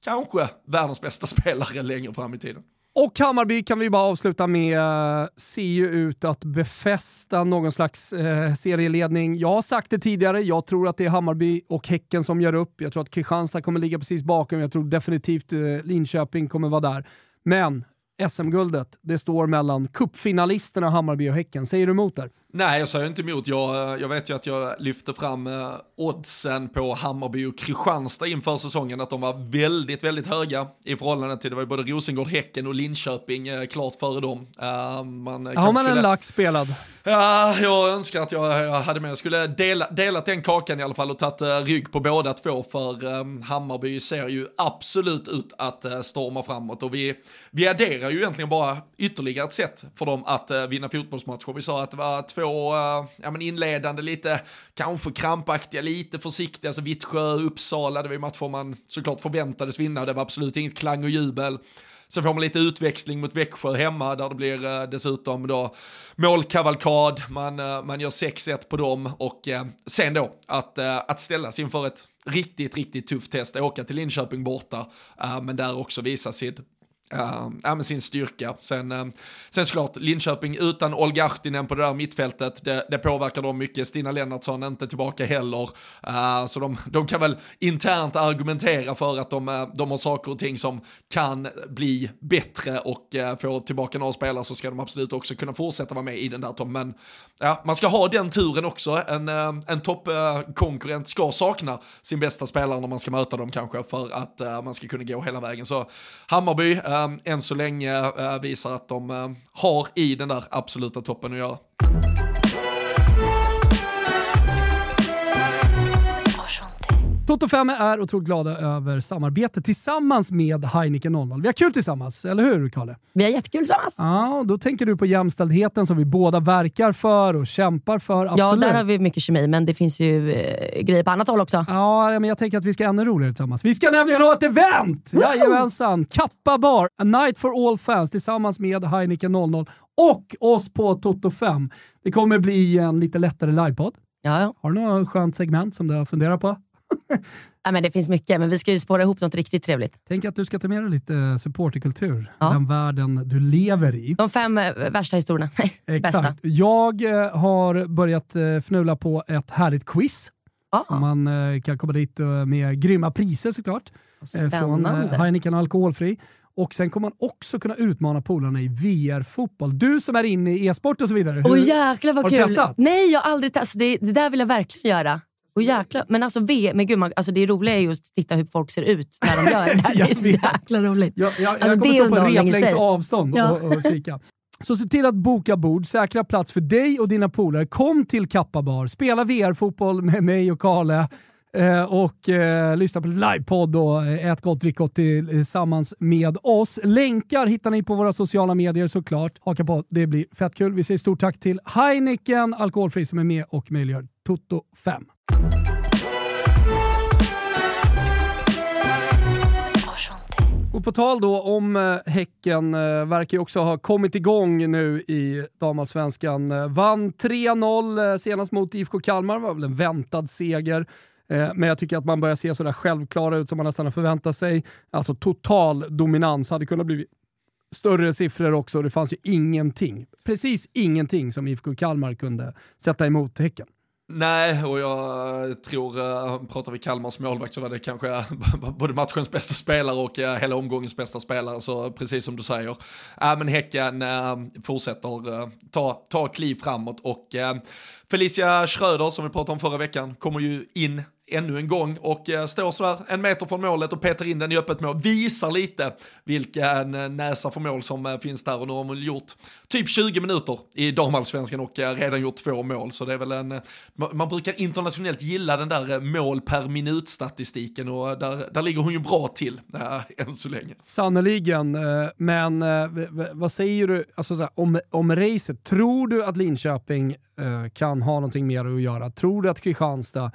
[0.05, 2.63] kanske världens bästa spelare längre fram i tiden.
[2.97, 4.79] Och Hammarby kan vi bara avsluta med,
[5.37, 9.37] ser ju ut att befästa någon slags eh, serieledning.
[9.37, 12.55] Jag har sagt det tidigare, jag tror att det är Hammarby och Häcken som gör
[12.55, 12.81] upp.
[12.81, 16.81] Jag tror att Kristianstad kommer ligga precis bakom, jag tror definitivt eh, Linköping kommer vara
[16.81, 17.09] där.
[17.45, 17.85] Men
[18.29, 21.67] SM-guldet, det står mellan kuppfinalisterna Hammarby och Häcken.
[21.67, 22.31] Säger du emot där?
[22.57, 23.49] Nej, jag säger inte emot.
[23.49, 28.57] Jag, jag vet ju att jag lyfte fram eh, oddsen på Hammarby och Kristianstad inför
[28.57, 32.29] säsongen, att de var väldigt, väldigt höga i förhållande till, det var ju både Rosengård,
[32.29, 34.47] Häcken och Linköping eh, klart före dem.
[35.25, 35.97] Man Har man skulle...
[35.97, 36.75] en lax spelad?
[37.07, 39.11] Ja, jag önskar att jag, jag hade med.
[39.11, 42.63] Jag skulle dela, delat den kakan i alla fall och tagit rygg på båda två
[42.63, 47.15] för Hammarby ser ju absolut ut att storma framåt och vi,
[47.51, 51.53] vi adderar ju egentligen bara ytterligare ett sätt för dem att vinna fotbollsmatcher.
[51.53, 54.41] Vi sa att det var två uh, ja, men inledande, lite
[54.75, 60.05] kanske krampaktiga, lite försiktiga, alltså Vittsjö, Uppsala, det var ju matcher man såklart förväntades vinna,
[60.05, 61.59] det var absolut inget klang och jubel.
[62.09, 65.75] Sen får man lite utväxling mot Växjö hemma där det blir eh, dessutom då
[66.17, 71.21] målkavalkad, man, eh, man gör 6-1 på dem och eh, sen då att, eh, att
[71.21, 74.87] ställas inför ett riktigt, riktigt tufft test, åka till Linköping borta,
[75.23, 76.57] eh, men där också visa sitt
[77.13, 78.55] Uh, ja, sin styrka.
[78.59, 79.07] Sen, uh,
[79.51, 83.89] sen såklart, Linköping utan Olga Ahtinen på det där mittfältet, det, det påverkar dem mycket.
[83.89, 85.71] Stina Lennartsson är inte tillbaka heller.
[86.09, 90.39] Uh, så de, de kan väl internt argumentera för att de, de har saker och
[90.39, 90.81] ting som
[91.15, 95.53] kan bli bättre och uh, få tillbaka några spelare så ska de absolut också kunna
[95.53, 96.73] fortsätta vara med i den där toppen.
[96.73, 96.95] Men
[97.39, 99.03] ja, man ska ha den turen också.
[99.09, 104.11] En, en toppkonkurrent ska sakna sin bästa spelare när man ska möta dem kanske för
[104.11, 105.67] att man ska kunna gå hela vägen.
[105.67, 105.91] Så
[106.27, 111.01] Hammarby, Ehm, än så länge eh, visar att de eh, har i den där absoluta
[111.03, 111.59] toppen att göra.
[117.35, 121.41] Toto 5 är otroligt glada över samarbetet tillsammans med Heineken 00.
[121.43, 122.97] Vi har kul tillsammans, eller hur Kalle?
[123.13, 123.95] Vi har jättekul tillsammans.
[123.99, 128.27] Ja, då tänker du på jämställdheten som vi båda verkar för och kämpar för.
[128.27, 128.39] Absolut.
[128.39, 131.41] Ja, där har vi mycket kemi, men det finns ju eh, grejer på annat håll
[131.41, 131.65] också.
[131.69, 133.65] Ja, men jag tänker att vi ska ännu roligare tillsammans.
[133.65, 135.11] Vi ska nämligen ha ett event!
[135.15, 135.21] Woo!
[135.21, 136.05] Jajamensan!
[136.05, 139.67] Kappa Bar, A Night for All Fans tillsammans med Heineken 00
[139.97, 141.71] och oss på Toto 5.
[142.05, 143.95] Det kommer bli en lite lättare livepodd.
[144.23, 144.55] Ja, ja.
[144.63, 146.57] Har du något skönt segment som du har funderat på?
[147.65, 149.95] ja, men det finns mycket, men vi ska ju spåra ihop något riktigt trevligt.
[150.09, 152.51] Tänk att du ska ta med dig lite supporterkultur, ja.
[152.51, 154.15] den världen du lever i.
[154.15, 155.51] De fem eh, värsta historierna.
[155.87, 156.15] Exakt.
[156.15, 156.35] Bästa.
[156.43, 160.31] Jag eh, har börjat eh, fnula på ett härligt quiz.
[160.71, 160.99] Ah.
[160.99, 161.29] Man
[161.65, 163.93] kan komma dit med grymma priser såklart.
[164.25, 165.09] Spännande.
[165.09, 166.19] Från Heineken Alkoholfri.
[166.57, 169.79] Och sen kommer man också kunna utmana polarna i VR-fotboll.
[169.79, 171.43] Du som är inne i e-sport och så vidare.
[171.45, 172.39] Åh jäklar vad har kul!
[172.41, 172.75] Har du testat?
[172.79, 173.61] Nej, jag har aldrig testat.
[173.61, 175.21] Alltså, det, det där vill jag verkligen göra.
[175.55, 178.35] Och jäkla, men alltså, v, men gud, man, alltså det roliga är ju att titta
[178.35, 179.95] hur folk ser ut när de gör det här.
[180.07, 181.13] det är så jäkla roligt.
[181.17, 183.51] Jag, jag, alltså, jag kommer stå på replängds avstånd ja.
[183.51, 184.21] och, och kika.
[184.61, 187.67] Så se till att boka bord, säkra plats för dig och dina polare.
[187.67, 191.09] Kom till Kappa Bar, spela VR-fotboll med mig och Karle
[191.57, 196.79] eh, och eh, lyssna på livepodd och eh, ät gott, drick gott tillsammans med oss.
[196.83, 199.39] Länkar hittar ni på våra sociala medier såklart.
[199.41, 200.73] Haka på, det blir fett kul.
[200.73, 205.05] Vi säger stort tack till Heineken Alkoholfri som är med och möjliggör Toto 5.
[210.75, 215.01] Och på tal då om eh, Häcken, eh, verkar ju också ha kommit igång nu
[215.01, 216.51] i damallsvenskan.
[216.51, 220.87] Eh, vann 3-0 senast mot IFK Kalmar, var väl en väntad seger.
[221.27, 224.37] Men jag tycker att man börjar se sådär självklara ut som man nästan har förväntat
[224.37, 224.65] sig.
[224.91, 227.07] Alltså total dominans, hade kunnat bli
[227.75, 228.83] större siffror också.
[228.83, 233.67] Det fanns ju ingenting, precis ingenting som IFK Kalmar kunde sätta emot Häcken.
[234.09, 238.33] Nej, och jag tror, eh, pratar vi Kalmars målvakt så var det kanske eh,
[238.79, 242.71] både matchens bästa spelare och eh, hela omgångens bästa spelare, så precis som du säger.
[243.21, 244.05] Äh, men Häcken
[244.65, 247.29] fortsätter ta, ta kliv framåt och
[248.11, 252.31] Felicia Schröder, som vi pratade om förra veckan, kommer ju in ännu en gång och
[252.31, 255.01] eh, står sådär en meter från målet och petar in den i öppet mål.
[255.01, 255.93] Visar lite
[256.25, 259.33] vilken eh, näsa för mål som eh, finns där och nu har hon gjort
[259.69, 262.93] typ 20 minuter i damallsvenskan och redan gjort två mål.
[262.93, 263.61] Så det är väl en,
[264.13, 268.93] man brukar internationellt gilla den där mål per minut statistiken och där, där ligger hon
[268.93, 270.75] ju bra till äh, än så länge.
[270.87, 271.79] Sannerligen,
[272.17, 272.65] men
[273.33, 275.65] vad säger du alltså såhär, om, om racet?
[275.65, 277.17] Tror du att Linköping
[277.75, 279.11] kan ha någonting mer att göra?
[279.11, 280.33] Tror du att Kristianstad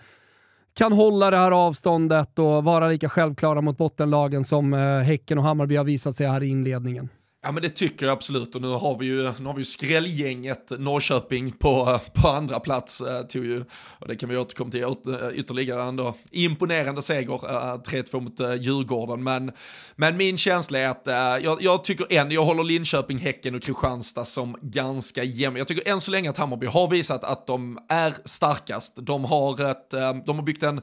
[0.74, 5.44] kan hålla det här avståndet och vara lika självklara mot bottenlagen som eh, Häcken och
[5.44, 7.10] Hammarby har visat sig här i inledningen.
[7.42, 9.66] Ja men det tycker jag absolut och nu har vi ju, nu har vi ju
[9.66, 13.02] skrällgänget Norrköping på, på andra plats.
[13.02, 13.66] Eh, tog ju,
[14.00, 16.16] och det kan vi återkomma till eh, ytterligare ändå.
[16.32, 19.24] Imponerande seger, eh, 3-2 mot eh, Djurgården.
[19.24, 19.52] Men,
[19.96, 23.64] men min känsla är att eh, jag, jag tycker än, jag håller Linköping, Häcken och
[23.64, 25.60] Kristianstad som ganska jämna.
[25.60, 28.98] Jag tycker än så länge att Hammarby har visat att de är starkast.
[29.02, 30.82] De har, ett, eh, de har byggt en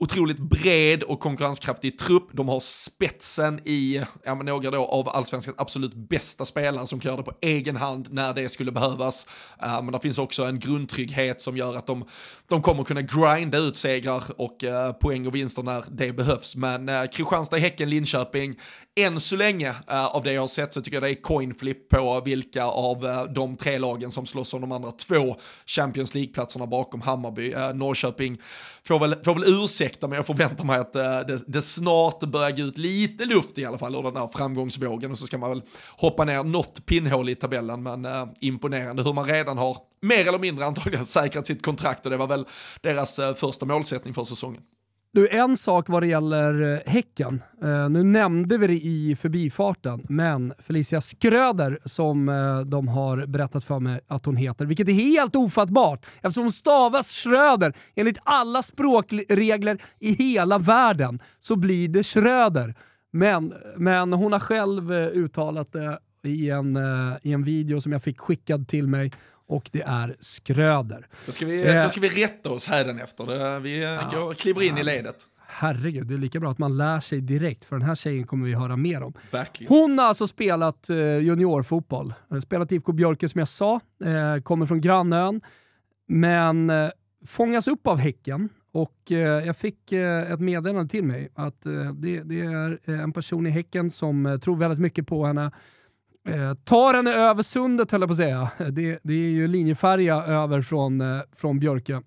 [0.00, 2.28] otroligt bred och konkurrenskraftig trupp.
[2.32, 7.08] De har spetsen i ja, men några då av allsvenskans absolut bästa spelare som kan
[7.08, 9.26] göra det på egen hand när det skulle behövas.
[9.62, 12.04] Uh, men det finns också en grundtrygghet som gör att de,
[12.48, 16.56] de kommer kunna grinda ut segrar och uh, poäng och vinster när det behövs.
[16.56, 18.60] Men uh, Kristianstad, Häcken, Linköping,
[19.02, 21.54] än så länge uh, av det jag har sett så tycker jag det är coin
[21.54, 26.14] flip på vilka av uh, de tre lagen som slåss om de andra två Champions
[26.14, 27.54] League-platserna bakom Hammarby.
[27.54, 28.38] Uh, Norrköping
[28.84, 32.62] får väl, får väl ursäkta men jag förväntar mig att det, det, snart börjar gå
[32.62, 35.62] ut lite luft i alla fall ur den här framgångsvågen och så ska man väl
[35.96, 38.06] hoppa ner något pinnhål i tabellen men
[38.40, 42.26] imponerande hur man redan har mer eller mindre antagligen säkrat sitt kontrakt och det var
[42.26, 42.46] väl
[42.80, 44.62] deras första målsättning för säsongen.
[45.18, 47.42] Du, en sak vad det gäller eh, Häcken.
[47.64, 53.64] Uh, nu nämnde vi det i förbifarten, men Felicia Skröder som uh, de har berättat
[53.64, 57.72] för mig att hon heter, vilket är helt ofattbart eftersom hon stavas Schröder.
[57.94, 62.74] Enligt alla språkregler i hela världen så blir det Schröder.
[63.10, 66.78] Men, men hon har själv uh, uttalat det i en,
[67.22, 69.10] i en video som jag fick skickad till mig
[69.48, 71.06] och det är Skröder.
[71.26, 73.60] Då ska vi, eh, då ska vi rätta oss hädanefter.
[73.60, 75.16] Vi eh, ja, går, kliver in ja, i ledet.
[75.46, 78.46] Herregud, det är lika bra att man lär sig direkt, för den här tjejen kommer
[78.46, 79.12] vi höra mer om.
[79.30, 79.68] Verkligen.
[79.68, 82.14] Hon har alltså spelat eh, juniorfotboll.
[82.42, 85.40] Spelat IFK Björke som jag sa, eh, kommer från grannön,
[86.08, 86.90] men eh,
[87.26, 91.92] fångas upp av Häcken och eh, jag fick eh, ett meddelande till mig att eh,
[91.92, 95.50] det, det, är en person i Häcken som tror väldigt mycket på henne
[96.28, 98.50] Eh, tar henne över sundet höll jag på att säga.
[98.58, 102.02] Det, det är ju linjefärja över från, eh, från Björke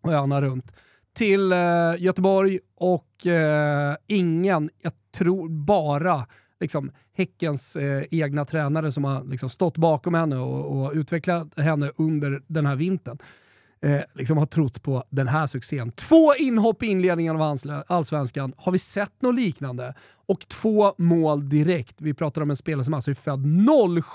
[0.00, 0.72] och öarna runt
[1.12, 1.58] till eh,
[1.98, 6.26] Göteborg och eh, ingen, jag tror bara
[6.60, 11.90] liksom, Häckens eh, egna tränare som har liksom, stått bakom henne och, och utvecklat henne
[11.96, 13.18] under den här vintern
[13.80, 15.92] eh, liksom har trott på den här succén.
[15.92, 18.54] Två inhopp i inledningen av allsvenskan.
[18.56, 19.94] Har vi sett något liknande?
[20.26, 21.94] Och två mål direkt.
[21.98, 23.44] Vi pratar om en spelare som alltså är född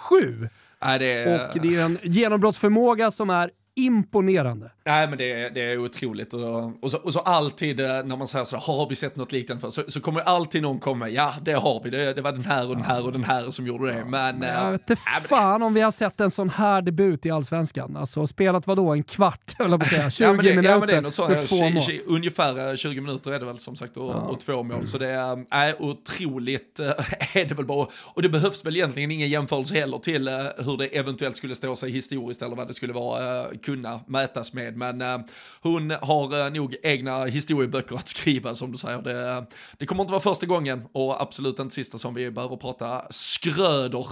[0.09, 0.49] 07.
[0.85, 1.35] Äh, det...
[1.35, 4.71] Och det är en genombrottsförmåga som är imponerande.
[4.85, 8.17] Nej men det är, det är otroligt och, och, så, och så alltid eh, när
[8.17, 9.69] man säger så har vi sett något liknande för?
[9.69, 12.69] Så, så kommer alltid någon komma, ja det har vi, det, det var den här
[12.69, 14.05] och den här och den här som gjorde det.
[14.05, 15.65] Men, men jag vet inte äh, fan det...
[15.65, 17.97] om vi har sett en sån här debut i allsvenskan.
[17.97, 20.79] Alltså spelat vadå, en kvart höll jag på att säga, 20 ja, det, minuter ja,
[20.79, 21.83] men det är något så, två 20, mål.
[22.05, 24.15] Ungefär 20 eh, minuter är det väl som sagt och, ja.
[24.15, 24.85] och två mål.
[24.85, 26.87] Så det är äh, otroligt, äh,
[27.33, 27.87] är det väl bara.
[28.03, 31.75] Och det behövs väl egentligen ingen jämförelse heller till äh, hur det eventuellt skulle stå
[31.75, 34.77] sig historiskt eller vad det skulle vara, äh, kunna mätas med.
[34.77, 35.19] Men äh,
[35.61, 39.01] hon har äh, nog egna historieböcker att skriva som du säger.
[39.01, 39.45] Det,
[39.77, 44.07] det kommer inte vara första gången och absolut inte sista som vi behöver prata skröder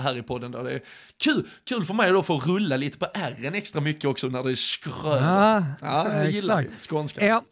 [0.00, 0.50] här i podden.
[0.50, 0.62] Då.
[0.62, 0.80] Det är
[1.24, 4.42] kul, kul för mig då för att rulla lite på r extra mycket också när
[4.42, 5.22] det är skröder.
[5.22, 6.90] Ja, ja jag gillar exakt.
[6.90, 7.42] skånska.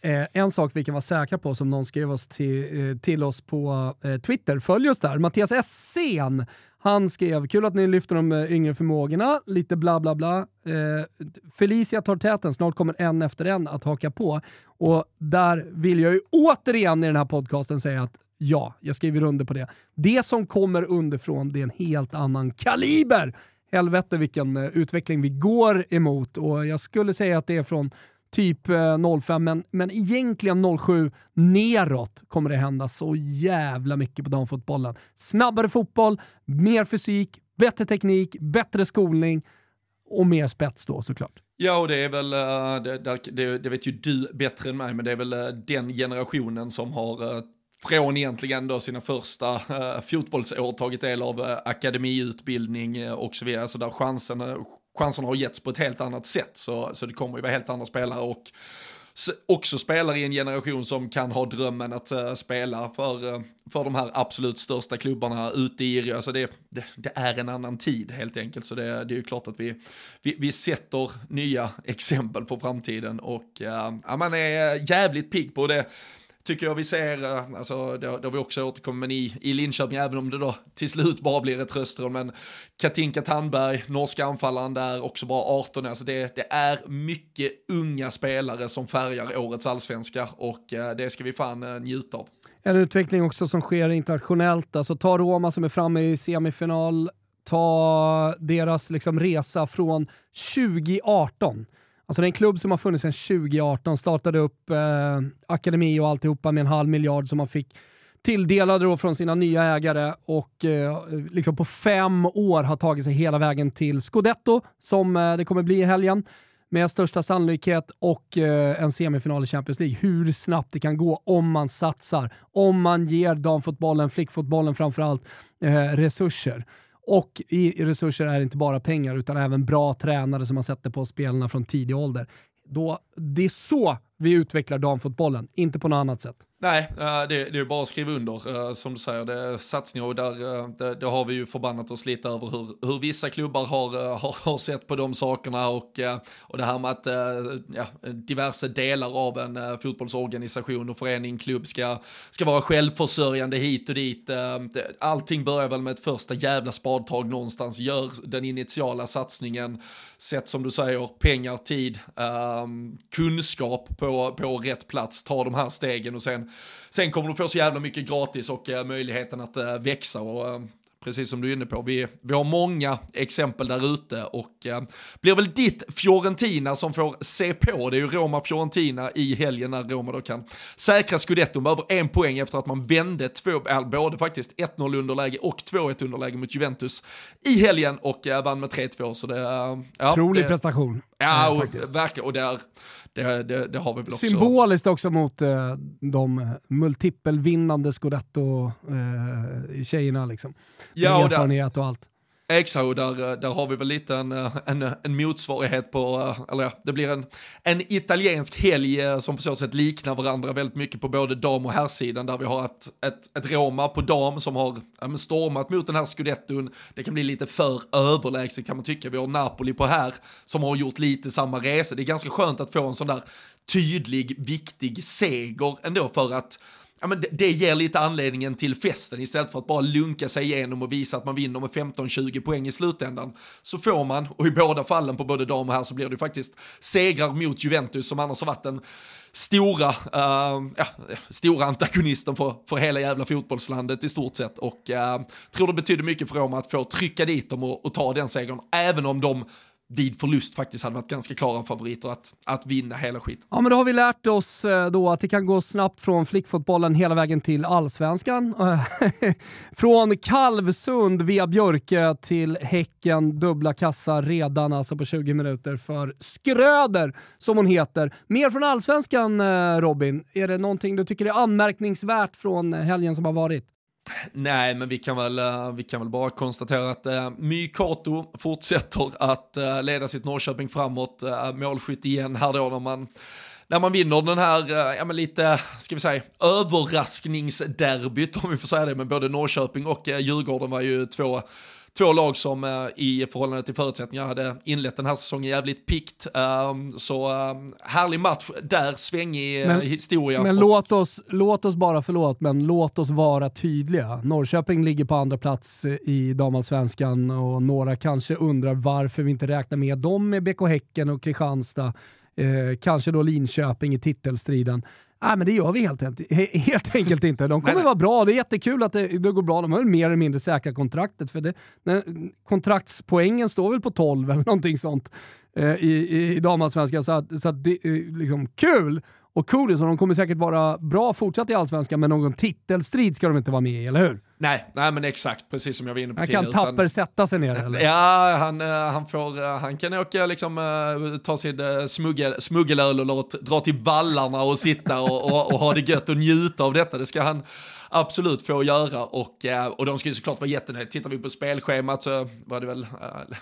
[0.00, 3.40] En, en sak vi kan vara säkra på som någon skrev oss till, till oss
[3.40, 3.94] på
[4.26, 6.46] Twitter, följ oss där, Mattias Essén
[6.80, 10.38] han skrev “Kul att ni lyfter de eh, yngre förmågorna, lite bla bla bla.
[10.38, 11.26] Eh,
[11.58, 14.40] Felicia tar täten, snart kommer en efter en att haka på.
[14.64, 19.22] Och där vill jag ju återigen i den här podcasten säga att ja, jag skriver
[19.22, 19.66] under på det.
[19.94, 23.36] Det som kommer underifrån, det är en helt annan kaliber.
[23.72, 27.90] Helvete vilken eh, utveckling vi går emot och jag skulle säga att det är från
[28.30, 34.30] typ eh, 05, men, men egentligen 07 neråt kommer det hända så jävla mycket på
[34.30, 34.94] damfotbollen.
[35.16, 39.42] Snabbare fotboll, mer fysik, bättre teknik, bättre skolning
[40.10, 41.42] och mer spets då såklart.
[41.56, 44.94] Ja, och det är väl, eh, det, det, det, vet ju du bättre än mig,
[44.94, 47.42] men det är väl eh, den generationen som har
[47.86, 53.44] från egentligen då sina första uh, fotbollsår tagit del av uh, akademiutbildning uh, och så
[53.44, 54.40] vidare, så där chansen,
[54.98, 56.50] chanserna har getts på ett helt annat sätt.
[56.52, 58.52] Så, så det kommer ju vara helt andra spelare och
[59.46, 63.40] också spelare i en generation som kan ha drömmen att uh, spela för, uh,
[63.72, 66.14] för de här absolut största klubbarna ute i Rio.
[66.14, 68.66] Alltså det, det, det, är en annan tid helt enkelt.
[68.66, 69.74] Så det, det är ju klart att vi,
[70.22, 73.66] vi, vi sätter nya exempel på framtiden och uh,
[74.06, 75.86] ja, man är jävligt pigg på det
[76.48, 79.52] tycker jag vi ser, eh, alltså det, det har vi också återkommit med i, i
[79.52, 82.32] Linköping, även om det då till slut bara blir ett röstrum, men
[82.80, 88.68] Katinka Tandberg, norska anfallaren där, också bara 18 alltså det, det är mycket unga spelare
[88.68, 92.28] som färgar årets allsvenska och eh, det ska vi fan eh, njuta av.
[92.62, 97.10] En utveckling också som sker internationellt, alltså ta Roma som är framme i semifinal,
[97.44, 100.06] ta deras liksom resa från
[100.54, 101.66] 2018
[102.08, 106.08] Alltså det är en klubb som har funnits sedan 2018, startade upp eh, akademi och
[106.08, 107.76] alltihopa med en halv miljard som man fick
[108.22, 113.12] tilldelade då från sina nya ägare och eh, liksom på fem år har tagit sig
[113.12, 116.24] hela vägen till Scudetto som eh, det kommer bli i helgen
[116.70, 119.96] med största sannolikhet och eh, en semifinal i Champions League.
[120.00, 125.22] Hur snabbt det kan gå om man satsar, om man ger damfotbollen, flickfotbollen framförallt,
[125.62, 126.64] eh, resurser.
[127.10, 130.90] Och i resurser är det inte bara pengar utan även bra tränare som man sätter
[130.90, 132.26] på spelarna från tidig ålder.
[132.64, 136.36] Då, det är så vi utvecklar damfotbollen, inte på något annat sätt.
[136.60, 138.68] Nej, eh, det, det är bara att skriva under.
[138.68, 141.46] Eh, som du säger, det är satsningar och där, eh, det, det har vi ju
[141.46, 145.68] förbannat oss lite över hur, hur vissa klubbar har, har, har sett på de sakerna
[145.68, 146.00] och,
[146.40, 147.06] och det här med att
[147.74, 151.98] ja, diverse delar av en fotbollsorganisation och förening, klubb ska,
[152.30, 154.30] ska vara självförsörjande hit och dit.
[155.00, 159.82] Allting börjar väl med ett första jävla spadtag någonstans, gör den initiala satsningen,
[160.18, 161.98] sätt som du säger, pengar, tid,
[163.14, 166.47] kunskap på, på rätt plats, ta de här stegen och sen
[166.90, 170.54] sen kommer du få så jävla mycket gratis och uh, möjligheten att uh, växa och
[170.54, 170.66] uh,
[171.04, 174.80] precis som du är inne på, vi, vi har många exempel där ute och uh,
[175.20, 177.90] blir väl ditt Fiorentina som får se på.
[177.90, 180.44] Det är ju Roma-Fiorentina i helgen när Roma då kan
[180.76, 185.38] säkra scudetton över en poäng efter att man vände två, äh, både faktiskt 1-0 underläge
[185.38, 187.02] och 2-1 underläge mot Juventus
[187.44, 189.14] i helgen och uh, vann med 3-2.
[189.14, 191.02] Så det, uh, ja, Otrolig prestation.
[191.18, 192.26] Ja, och, verkligen.
[192.26, 192.58] Och där,
[193.22, 194.26] det, det, det, har vi väl också.
[194.26, 200.22] Symboliskt också mot eh, de multipelvinnande scudetto-tjejerna.
[200.22, 200.54] Eh, liksom.
[200.94, 202.08] Ja, och erfarenhet och allt.
[202.52, 205.90] Exakt, och där, eh, där har vi väl lite en, eh, en, eh, en motsvarighet
[205.90, 207.26] på, eller ja, det blir en,
[207.62, 211.72] en italiensk helg som på så sätt liknar varandra väldigt mycket på både dam och
[211.72, 215.86] herrsidan där vi har ett, ett, ett Roma på dam som har ja, stormat mot
[215.86, 216.70] den här scudetton.
[216.94, 219.10] Det kan bli lite för överlägset kan man tycka.
[219.10, 221.94] Vi har Napoli på här som har gjort lite samma resa.
[221.94, 223.22] Det är ganska skönt att få en sån där
[223.72, 226.58] tydlig, viktig seger ändå för att
[227.00, 230.44] ja, men det, det ger lite anledningen till festen istället för att bara lunka sig
[230.44, 233.32] igenom och visa att man vinner med 15-20 poäng i slutändan.
[233.62, 236.18] Så får man, och i båda fallen på både dam och här så blir det
[236.18, 238.80] faktiskt segrar mot Juventus som annars har varit den
[239.32, 240.86] stora, uh, ja,
[241.30, 246.04] stora antagonisten för, för hela jävla fotbollslandet i stort sett och uh, tror det betyder
[246.04, 249.20] mycket för Roma att få trycka dit dem och, och ta den segern, även om
[249.20, 249.44] de
[249.90, 253.46] vid förlust faktiskt hade varit ganska klara favoriter att, att vinna hela skiten.
[253.50, 256.26] Ja, men då har vi lärt oss eh, då att det kan gå snabbt från
[256.26, 258.54] flickfotbollen hela vägen till allsvenskan.
[259.72, 267.16] från Kalvsund via Björke till Häcken, dubbla kassa redan alltså på 20 minuter för Skröder,
[267.38, 268.14] som hon heter.
[268.26, 273.24] Mer från allsvenskan eh, Robin, är det någonting du tycker är anmärkningsvärt från helgen som
[273.24, 273.77] har varit?
[274.32, 277.68] Nej, men vi kan väl, eh, vi kan väl bara konstatera att eh, uh, My
[277.68, 281.22] Kato fortsätter att uh, leda sitt Norrköping framåt.
[281.24, 283.08] Uh, målskytt igen här då när man
[283.70, 288.68] när man vinner den här, ja men lite, ska vi säga, överraskningsderbyt om vi får
[288.68, 291.42] säga det, men både Norrköping och Djurgården var ju två
[291.98, 296.26] två lag som eh, i förhållande till förutsättningar hade inlett den här säsongen jävligt pikt.
[296.70, 300.42] Um, så um, härlig match där, svängig eh, men, historia.
[300.42, 304.20] Men låt oss, låt oss bara, förlåt, men låt oss vara tydliga.
[304.24, 309.78] Norrköping ligger på andra plats i damallsvenskan och några kanske undrar varför vi inte räknar
[309.78, 311.92] med dem med BK Häcken och Kristianstad.
[312.36, 314.82] Eh, kanske då Linköping i titelstriden.
[315.20, 317.48] Nej, men det gör vi helt, helt enkelt inte.
[317.48, 318.24] De kommer vara bra.
[318.24, 319.62] Det är jättekul att det, det går bra.
[319.62, 321.30] De har mer eller mindre säkrat kontraktet.
[321.30, 321.54] För det,
[322.48, 325.12] kontraktspoängen står väl på 12 eller någonting sånt
[325.56, 327.04] eh, i, i damallsvenskan.
[327.04, 329.02] Så, att, så att det är liksom kul!
[329.38, 333.28] Och Coolies och de kommer säkert vara bra fortsatt i Allsvenskan, men någon titelstrid ska
[333.28, 334.20] de inte vara med i, eller hur?
[334.38, 337.26] Nej, nej men exakt, precis som jag var inne på Han kan Tapper utan, sätta
[337.26, 337.80] sig ner eller?
[337.80, 343.10] Ja, han, eh, han, får, eh, han kan åka liksom, eh, ta sin smuggel, smuggelöl
[343.10, 346.72] och dra till vallarna och sitta och, och, och ha det gött och njuta av
[346.72, 346.98] detta.
[346.98, 347.42] Det ska han
[347.90, 350.90] absolut få göra och, eh, och de ska ju såklart vara jättenöjda.
[350.90, 352.88] Tittar vi på spelschemat så var det väl äh,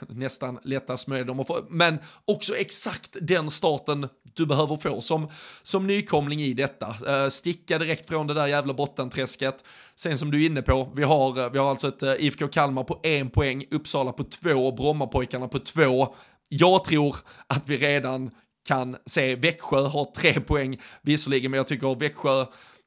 [0.08, 5.28] nästan lättast med dem att få, men också exakt den starten du behöver få som,
[5.62, 6.86] som nykomling i detta.
[7.06, 9.64] Äh, sticka direkt från det där jävla bottenträsket.
[9.94, 12.84] Sen som du är inne på, vi har, vi har alltså ett äh, IFK Kalmar
[12.84, 16.14] på en poäng, Uppsala på två, Brommapojkarna på två.
[16.48, 17.16] Jag tror
[17.46, 18.30] att vi redan
[18.66, 22.44] kan se Växjö har tre poäng, visserligen, men jag tycker Växjö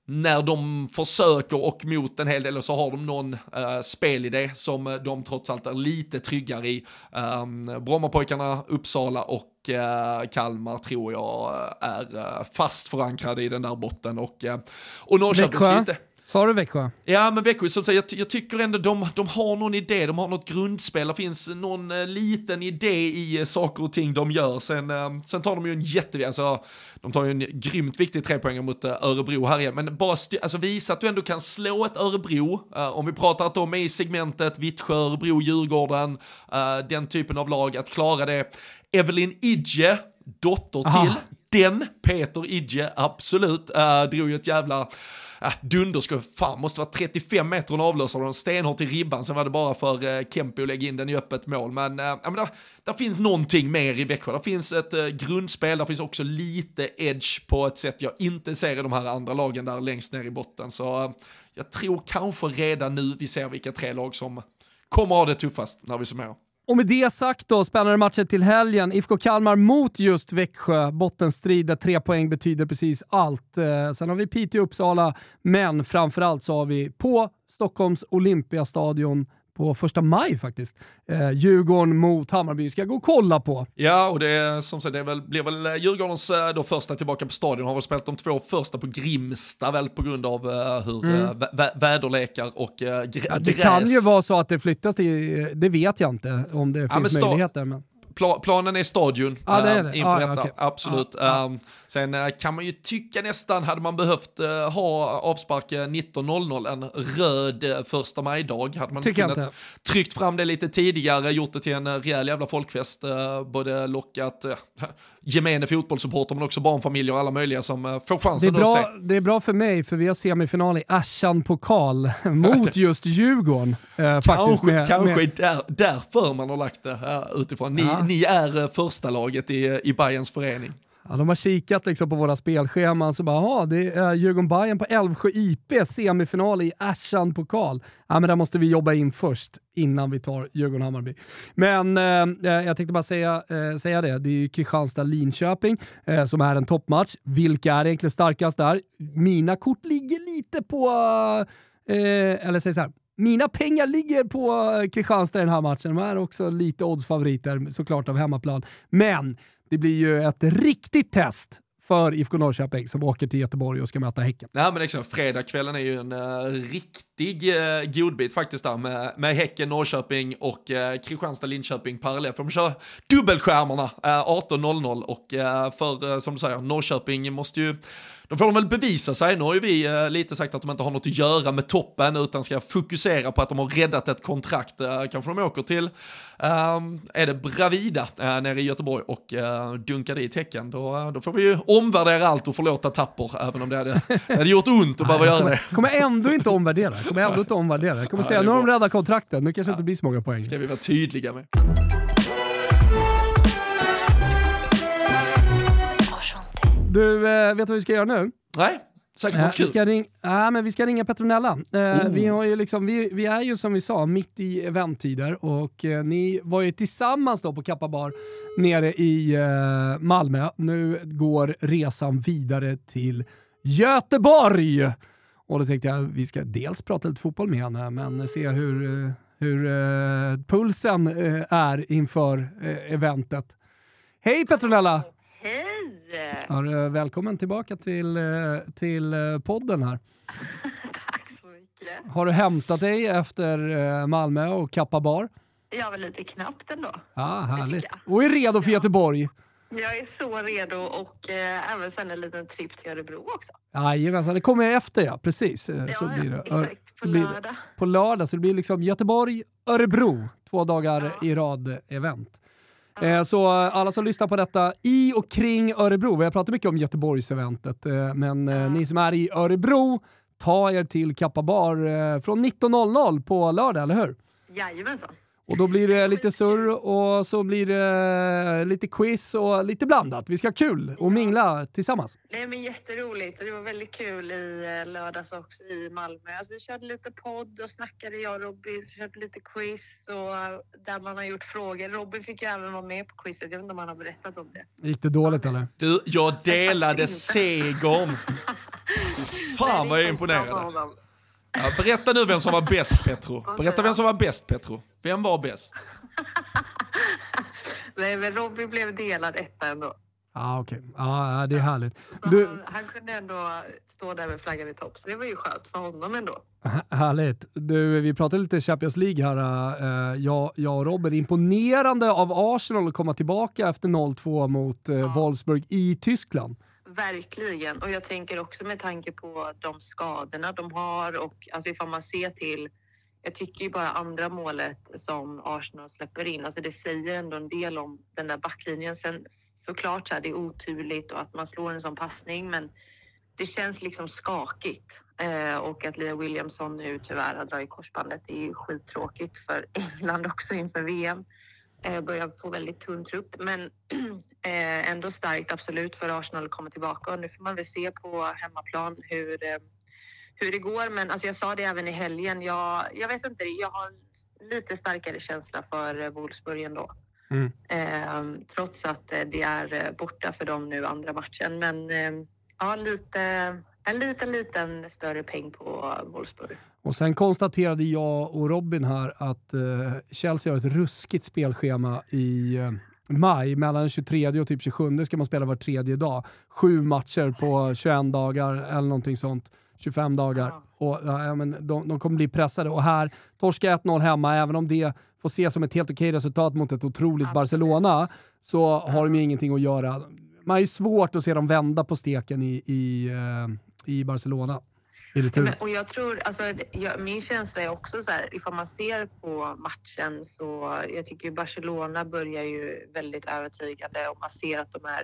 [0.09, 4.99] när de försöker och mot en hel del så har de någon uh, spelidé som
[5.05, 6.85] de trots allt är lite tryggare i.
[7.11, 13.75] Um, Brommapojkarna, Uppsala och uh, Kalmar tror jag är uh, fast förankrade i den där
[13.75, 14.45] botten och,
[14.99, 15.97] och Norrköping ska inte...
[16.29, 16.89] Sa du Växjö?
[17.05, 20.17] Ja, men Växjö, som säger, jag, jag, tycker ändå de, de har någon idé, de
[20.17, 24.31] har något grundspel, det finns någon eh, liten idé i eh, saker och ting de
[24.31, 24.59] gör.
[24.59, 26.63] Sen, eh, sen tar de ju en jätte, alltså,
[27.01, 30.11] de tar ju en grymt viktig trepoängare mot eh, Örebro här igen, men bara
[30.41, 33.73] alltså, visa att du ändå kan slå ett Örebro, eh, om vi pratar att de
[33.73, 36.17] är i segmentet Vittsjö, Örebro, Djurgården,
[36.51, 38.45] eh, den typen av lag, att klara det.
[38.91, 39.99] Evelyn Idje,
[40.39, 41.13] dotter till
[41.51, 44.89] den Peter Idje, absolut, äh, drog ju ett jävla
[45.41, 49.43] äh, dunderskott, fan måste vara 35 meter hon avlösade den stenhårt i ribban, sen var
[49.43, 51.71] det bara för eh, äh, Kempe att lägga in den i öppet mål.
[51.71, 52.49] Men, äh, men där,
[52.83, 56.89] där finns någonting mer i Växjö, där finns ett äh, grundspel, där finns också lite
[56.97, 60.23] edge på ett sätt jag inte ser i de här andra lagen där längst ner
[60.23, 60.71] i botten.
[60.71, 61.11] Så äh,
[61.53, 64.41] jag tror kanske redan nu vi ser vilka tre lag som
[64.89, 66.35] kommer ha det tuffast när vi summerar.
[66.69, 68.91] Och med det sagt då, spännande matcher till helgen.
[68.91, 70.91] IFK Kalmar mot just Växjö.
[70.91, 73.57] Bottenstrid där tre poäng betyder precis allt.
[73.57, 79.25] Eh, sen har vi Piteå Uppsala, men framförallt så har vi på Stockholms Olympiastadion
[79.59, 80.75] på första maj faktiskt.
[81.07, 83.67] Eh, Djurgården mot Hammarby ska jag gå och kolla på.
[83.75, 87.25] Ja, och det, som sagt, det väl, blir väl eh, Djurgårdens eh, då första tillbaka
[87.25, 87.67] på stadion.
[87.67, 90.51] Har väl spelat de två första på Grimsta väl på grund av uh,
[90.85, 91.21] hur mm.
[91.21, 93.61] uh, vä väderlekar och uh, gr ja, Det gräs.
[93.61, 97.13] kan ju vara så att det flyttas till, det vet jag inte om det finns
[97.13, 97.65] ja, möjligheter.
[97.65, 97.83] Men
[98.19, 99.97] pla planen är stadion ah, det är det.
[99.97, 100.51] inför ah, detta, okay.
[100.55, 101.15] absolut.
[101.19, 105.71] Ah, um, sen uh, kan man ju tycka nästan, hade man behövt uh, ha avspark
[105.71, 109.53] 19.00, en röd uh, första maj-dag, hade man Tycker kunnat
[109.89, 113.03] tryckt fram det lite tidigare, gjort det till en rejäl jävla folkfest,
[113.45, 114.45] både lockat
[115.29, 118.77] gemene fotbollssupporter men också barnfamiljer och alla möjliga som uh, får chansen det är, bra,
[118.77, 118.99] att se.
[119.01, 123.75] det är bra för mig för vi har semifinal i Ashan pokal mot just Djurgården.
[123.99, 125.31] Uh, kanske med, kanske med...
[125.35, 127.73] Där, därför man har lagt det uh, utifrån.
[127.73, 128.03] Ni, ja.
[128.07, 130.73] ni är uh, första laget i, i Bayerns förening.
[131.09, 134.85] Ja, de har kikat liksom på våra spelscheman så bara, det är djurgården Bayern på
[134.85, 137.83] Älvsjö IP, semifinal i Ashan pokal.
[138.07, 141.15] Ja, men där måste vi jobba in först innan vi tar Djurgården-Hammarby.
[141.55, 146.25] Men eh, eh, jag tänkte bara säga, eh, säga det, det är ju Kristianstad-Linköping eh,
[146.25, 147.15] som är en toppmatch.
[147.23, 148.81] Vilka är egentligen starkast där?
[149.15, 150.87] Mina kort ligger lite på,
[151.89, 155.95] eh, eller säg så här, mina pengar ligger på eh, Kristianstad i den här matchen.
[155.95, 158.63] De är också lite oddsfavoriter såklart av hemmaplan.
[158.89, 159.37] Men
[159.69, 163.99] det blir ju ett riktigt test för IFK Norrköping som åker till Göteborg och ska
[163.99, 164.49] möta Häcken.
[164.51, 169.13] Ja men liksom, fredagskvällen är ju en eh, uh, riktig uh, godbit faktiskt där med,
[169.17, 172.35] med Häcken, Norrköping och uh, Kristianstad-Linköping parallellt.
[172.35, 172.71] För de kör
[173.09, 177.75] dubbelskärmarna uh, 18.00 och uh, för uh, som du säger, Norrköping måste ju
[178.29, 179.35] då får de väl bevisa sig.
[179.35, 181.67] Nu har ju vi eh, lite sagt att de inte har något att göra med
[181.67, 184.81] toppen utan ska fokusera på att de har räddat ett kontrakt.
[184.81, 185.85] Eh, kanske de åker till,
[186.39, 186.79] eh,
[187.13, 190.71] är det Bravida eh, nere i Göteborg och eh, dunkar dit Häcken.
[190.71, 194.01] Då, eh, då får vi ju omvärdera allt och förlåta Tapper, även om det hade,
[194.27, 195.59] det hade gjort ont att behöva göra det.
[195.73, 196.95] kommer ändå inte omvärdera.
[197.09, 198.05] Kommer ändå inte omvärdera.
[198.05, 199.73] Kommer säga, nu har de räddat kontrakten, nu kanske ja.
[199.73, 200.43] inte blir så många poäng.
[200.43, 201.47] Ska vi vara tydliga med.
[206.89, 208.31] Du, eh, vet du vad vi ska göra nu?
[208.57, 208.79] Nej,
[209.19, 209.65] säkert något kul.
[209.65, 211.59] Vi ska, ring äh, men vi ska ringa Petronella.
[211.73, 212.09] Eh, oh.
[212.09, 215.85] vi, har ju liksom, vi, vi, är ju som vi sa mitt i eventtider och
[215.85, 218.13] eh, ni var ju tillsammans då på Kappa Bar
[218.57, 220.49] nere i eh, Malmö.
[220.55, 223.23] Nu går resan vidare till
[223.63, 224.91] Göteborg.
[225.49, 229.05] Och då tänkte jag vi ska dels prata lite fotboll med henne, men se hur,
[229.05, 232.49] eh, hur eh, pulsen eh, är inför
[232.87, 233.45] eventet.
[234.21, 235.03] Hej Petronella!
[235.41, 235.65] Hej!
[236.47, 238.17] Ja, välkommen tillbaka till,
[238.75, 239.13] till
[239.45, 239.99] podden här.
[240.93, 242.11] Tack så mycket.
[242.13, 245.29] Har du hämtat dig efter Malmö och Kappa bar?
[245.79, 246.91] Ja, väl lite knappt ändå.
[247.13, 247.85] Ja, härligt.
[248.05, 248.73] Och är redo för ja.
[248.73, 249.29] Göteborg?
[249.69, 253.51] Jag är så redo och eh, även sen en liten tripp till Örebro också.
[253.73, 255.69] Jajamensan, det kommer efter ja, precis.
[255.69, 256.41] Ja, så blir det.
[256.45, 257.01] exakt.
[257.01, 257.55] På lördag.
[257.77, 261.27] På lördag, så det blir liksom Göteborg, Örebro, två dagar ja.
[261.27, 262.29] i rad-event.
[263.01, 266.69] Eh, så alla som lyssnar på detta i och kring Örebro, vi har pratat mycket
[266.69, 270.03] om Göteborgseventet, eh, men eh, ni som är i Örebro,
[270.37, 274.15] ta er till Kappa Bar från 19.00 på lördag, eller hur?
[274.53, 275.09] Jajamensan.
[275.49, 280.29] Och då blir det lite surr och så blir det lite quiz och lite blandat.
[280.29, 282.17] Vi ska ha kul och mingla tillsammans.
[282.31, 286.31] Nej men jätteroligt och det var väldigt kul i eh, lördags också i Malmö.
[286.37, 290.59] Alltså, vi körde lite podd och snackade jag och Robin, körde lite quiz och eh,
[290.85, 291.89] där man har gjort frågor.
[291.89, 293.51] Robin fick ju även vara med på quizet.
[293.51, 294.87] Jag vet inte om han har berättat om det.
[294.87, 295.67] Gick det dåligt eller?
[295.77, 298.09] Du, jag delade segern.
[299.57, 300.73] Fan vad jag är imponerad.
[301.51, 303.55] Ja, berätta nu vem som var bäst Petro.
[303.57, 304.81] Berätta vem som var bäst Petro.
[305.03, 305.75] Vem var bäst?
[307.95, 309.93] Nej, men Robin blev delad etta ändå.
[310.33, 310.79] Ah, okay.
[310.97, 311.93] Ja, det är härligt.
[312.31, 312.47] Du...
[312.47, 313.49] Han, han, kunde ändå
[313.87, 316.37] stå där med flaggan i topp, så det var ju skönt för honom ändå.
[316.89, 317.45] Härligt.
[317.53, 319.37] Du, vi pratade lite Champions League här,
[319.81, 321.13] uh, jag, jag och Robin.
[321.13, 325.13] Imponerande av Arsenal att komma tillbaka efter 0-2 mot uh, ja.
[325.15, 326.55] Wolfsburg i Tyskland.
[326.95, 331.89] Verkligen, och jag tänker också med tanke på de skadorna de har och alltså ifall
[331.89, 332.69] man ser till
[333.21, 337.49] jag tycker ju bara andra målet som Arsenal släpper in, alltså det säger ändå en
[337.49, 338.95] del om den där backlinjen.
[338.95, 339.25] Sen
[339.55, 342.69] såklart så är det oturligt och att man slår en sån passning, men
[343.35, 345.01] det känns liksom skakigt.
[345.17, 349.65] Eh, och att Lia Williamson nu tyvärr har dragit korsbandet, det är ju skittråkigt för
[349.73, 351.25] England också inför VM.
[351.81, 353.61] Eh, börjar få väldigt tunn trupp, men
[354.41, 357.91] eh, ändå starkt absolut för Arsenal att komma tillbaka och nu får man väl se
[357.91, 359.57] på hemmaplan hur eh,
[360.35, 360.89] hur det går.
[360.89, 362.41] Men alltså jag sa det även i helgen.
[362.41, 363.91] Jag, jag vet inte, jag har
[364.49, 366.91] lite starkare känsla för Wolfsburg ändå.
[367.31, 367.51] Mm.
[367.69, 371.59] Eh, trots att det är borta för dem nu andra matchen.
[371.59, 371.89] Men
[372.59, 373.21] ja, lite,
[373.83, 376.57] en liten, liten större peng på Wolfsburg.
[376.89, 379.61] Och sen konstaterade jag och Robin här att eh,
[380.11, 382.71] Chelsea har ett ruskigt spelschema i eh,
[383.07, 383.55] maj.
[383.55, 386.25] Mellan den 23 och typ 27 ska man spela var tredje dag.
[386.49, 389.51] Sju matcher på 21 dagar eller någonting sånt.
[389.77, 390.53] 25 dagar.
[390.77, 392.69] Och, ja, men de, de kommer bli pressade.
[392.69, 396.53] Och här, torska 1-0 hemma, även om det får ses som ett helt okej resultat
[396.53, 397.33] mot ett otroligt Absolut.
[397.33, 398.07] Barcelona,
[398.41, 400.01] så har de ju ingenting att göra.
[400.43, 404.61] Man är svårt att se dem vända på steken i, i, uh, i Barcelona.
[405.13, 409.05] Men, och jag tror, alltså, jag, min känsla är också så här, ifall man ser
[409.05, 414.85] på matchen så, jag tycker Barcelona börjar ju väldigt övertygande och man ser att de
[414.85, 415.03] är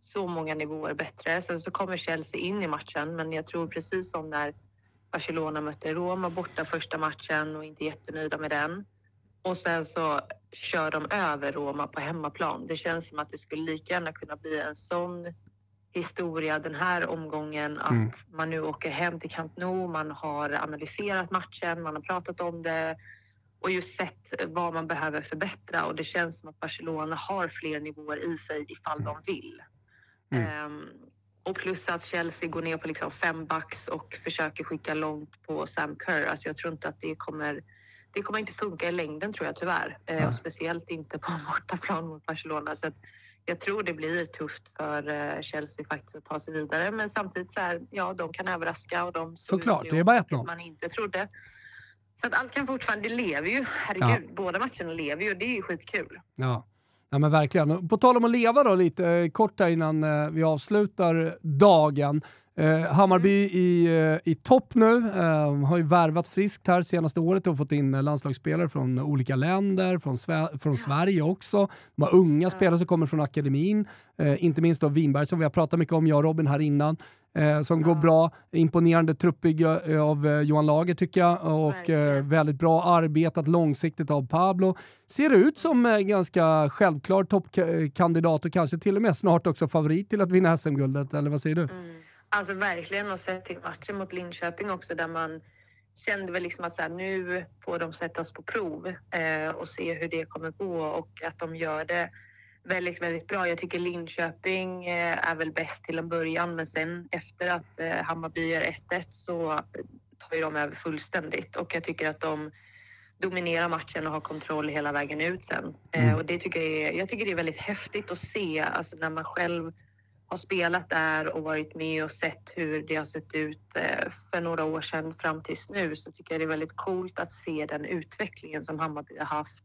[0.00, 1.42] så många nivåer bättre.
[1.42, 4.54] Sen så kommer Chelsea in i matchen, men jag tror precis som när
[5.10, 8.84] Barcelona mötte Roma borta första matchen och inte jättenöjda med den.
[9.42, 10.20] Och sen så
[10.52, 12.66] kör de över Roma på hemmaplan.
[12.66, 15.34] Det känns som att det skulle lika gärna kunna bli en sån
[15.92, 18.12] historia den här omgången att mm.
[18.30, 22.62] man nu åker hem till Camp Nou, man har analyserat matchen, man har pratat om
[22.62, 22.96] det
[23.60, 27.80] och just sett vad man behöver förbättra och det känns som att Barcelona har fler
[27.80, 29.62] nivåer i sig ifall de vill.
[30.30, 30.64] Mm.
[30.66, 30.88] Um,
[31.42, 35.66] och plus att Chelsea går ner på liksom fem backs och försöker skicka långt på
[35.66, 36.26] Sam Kerr.
[36.26, 37.62] Alltså jag tror inte att det kommer
[38.14, 39.98] det kommer inte funka i längden tror jag tyvärr.
[40.06, 42.74] Eh, och speciellt inte på bortaplan mot Barcelona.
[42.74, 42.86] Så
[43.44, 46.90] jag tror det blir tufft för eh, Chelsea faktiskt att ta sig vidare.
[46.90, 50.46] Men samtidigt så här, ja, de kan överraska och de Såklart, det är bara 1-0.
[50.46, 51.28] man inte trodde.
[52.20, 53.64] Så att allt kan fortfarande, det lever ju.
[53.68, 54.34] Herregud, ja.
[54.34, 56.20] båda matcherna lever ju och det är ju skitkul.
[56.34, 56.66] Ja.
[57.10, 57.88] Ja men verkligen.
[57.88, 62.22] På tal om att leva då lite eh, kort här innan eh, vi avslutar dagen.
[62.56, 63.56] Eh, Hammarby mm.
[63.56, 63.86] i,
[64.24, 67.90] eh, i topp nu, eh, har ju värvat friskt här senaste året och fått in
[67.92, 71.68] landslagsspelare från olika länder, från, Sve från Sverige också.
[71.96, 73.86] De har unga spelare som kommer från akademin,
[74.18, 76.58] eh, inte minst då Winberg som vi har pratat mycket om, jag och Robin här
[76.58, 76.96] innan
[77.34, 78.30] eh, som går bra.
[78.52, 84.10] Imponerande truppbygge eh, av eh, Johan Lager tycker jag och eh, väldigt bra arbetat långsiktigt
[84.10, 84.76] av Pablo.
[85.10, 90.20] Ser ut som ganska självklar toppkandidat och kanske till och med snart också favorit till
[90.20, 91.62] att vinna SM-guldet, eller vad säger du?
[91.62, 92.02] Mm.
[92.34, 95.40] Alltså verkligen och sett till matchen mot Linköping också där man
[95.96, 99.94] kände väl liksom att så här, nu får de sättas på prov eh, och se
[99.94, 102.10] hur det kommer gå och att de gör det
[102.64, 103.48] väldigt, väldigt bra.
[103.48, 108.02] Jag tycker Linköping eh, är väl bäst till en början men sen efter att eh,
[108.02, 109.60] Hammarby gör 1-1 så
[110.18, 112.50] tar ju de över fullständigt och jag tycker att de
[113.18, 115.74] dominerar matchen och har kontroll hela vägen ut sen.
[115.90, 116.16] Eh, mm.
[116.16, 119.10] Och det tycker jag, är, jag tycker det är väldigt häftigt att se, alltså när
[119.10, 119.72] man själv
[120.32, 123.76] har spelat där och varit med och sett hur det har sett ut
[124.30, 127.32] för några år sedan fram tills nu så tycker jag det är väldigt coolt att
[127.32, 129.64] se den utvecklingen som Hammarby har haft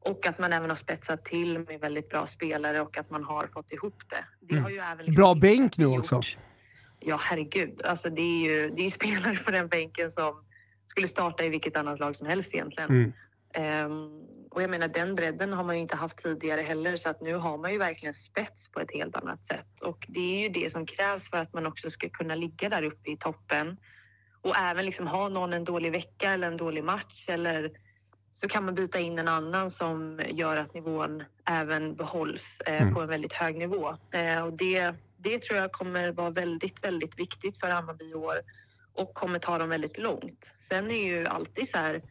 [0.00, 3.46] och att man även har spetsat till med väldigt bra spelare och att man har
[3.46, 4.24] fått ihop det.
[4.40, 4.64] det mm.
[4.64, 6.20] har ju även liksom bra bänk nu också.
[7.00, 7.82] Ja, herregud.
[7.84, 10.44] Alltså, det är ju det är spelare på den bänken som
[10.86, 13.12] skulle starta i vilket annat lag som helst egentligen.
[13.56, 13.86] Mm.
[13.86, 14.22] Um,
[14.52, 17.34] och jag menar, den bredden har man ju inte haft tidigare heller så att nu
[17.34, 19.80] har man ju verkligen spets på ett helt annat sätt.
[19.82, 22.82] Och det är ju det som krävs för att man också ska kunna ligga där
[22.82, 23.76] uppe i toppen
[24.42, 27.70] och även liksom ha någon en dålig vecka eller en dålig match eller
[28.34, 32.94] så kan man byta in en annan som gör att nivån även behålls eh, mm.
[32.94, 33.96] på en väldigt hög nivå.
[34.10, 38.36] Eh, och det, det tror jag kommer vara väldigt, väldigt viktigt för Hammarby i år
[38.94, 40.52] och kommer ta dem väldigt långt.
[40.68, 42.02] Sen är ju alltid så här,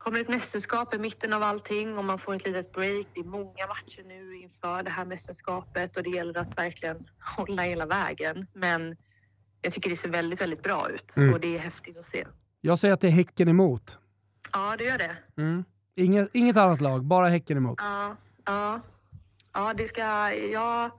[0.00, 3.06] kommer ett mästerskap i mitten av allting och man får ett litet break.
[3.14, 7.62] Det är många matcher nu inför det här mästerskapet och det gäller att verkligen hålla
[7.62, 8.46] hela vägen.
[8.52, 8.96] Men
[9.62, 11.34] jag tycker det ser väldigt, väldigt bra ut Mm.
[11.34, 12.26] och det är häftigt att se.
[12.60, 13.98] Jag säger att det är Häcken emot.
[14.52, 15.16] Ja, det gör det.
[15.36, 15.64] Mm.
[15.96, 17.78] Inget, inget annat lag, bara Häcken emot.
[17.82, 18.80] Ja, ja.
[19.52, 20.32] ja det ska...
[20.34, 20.90] Ja,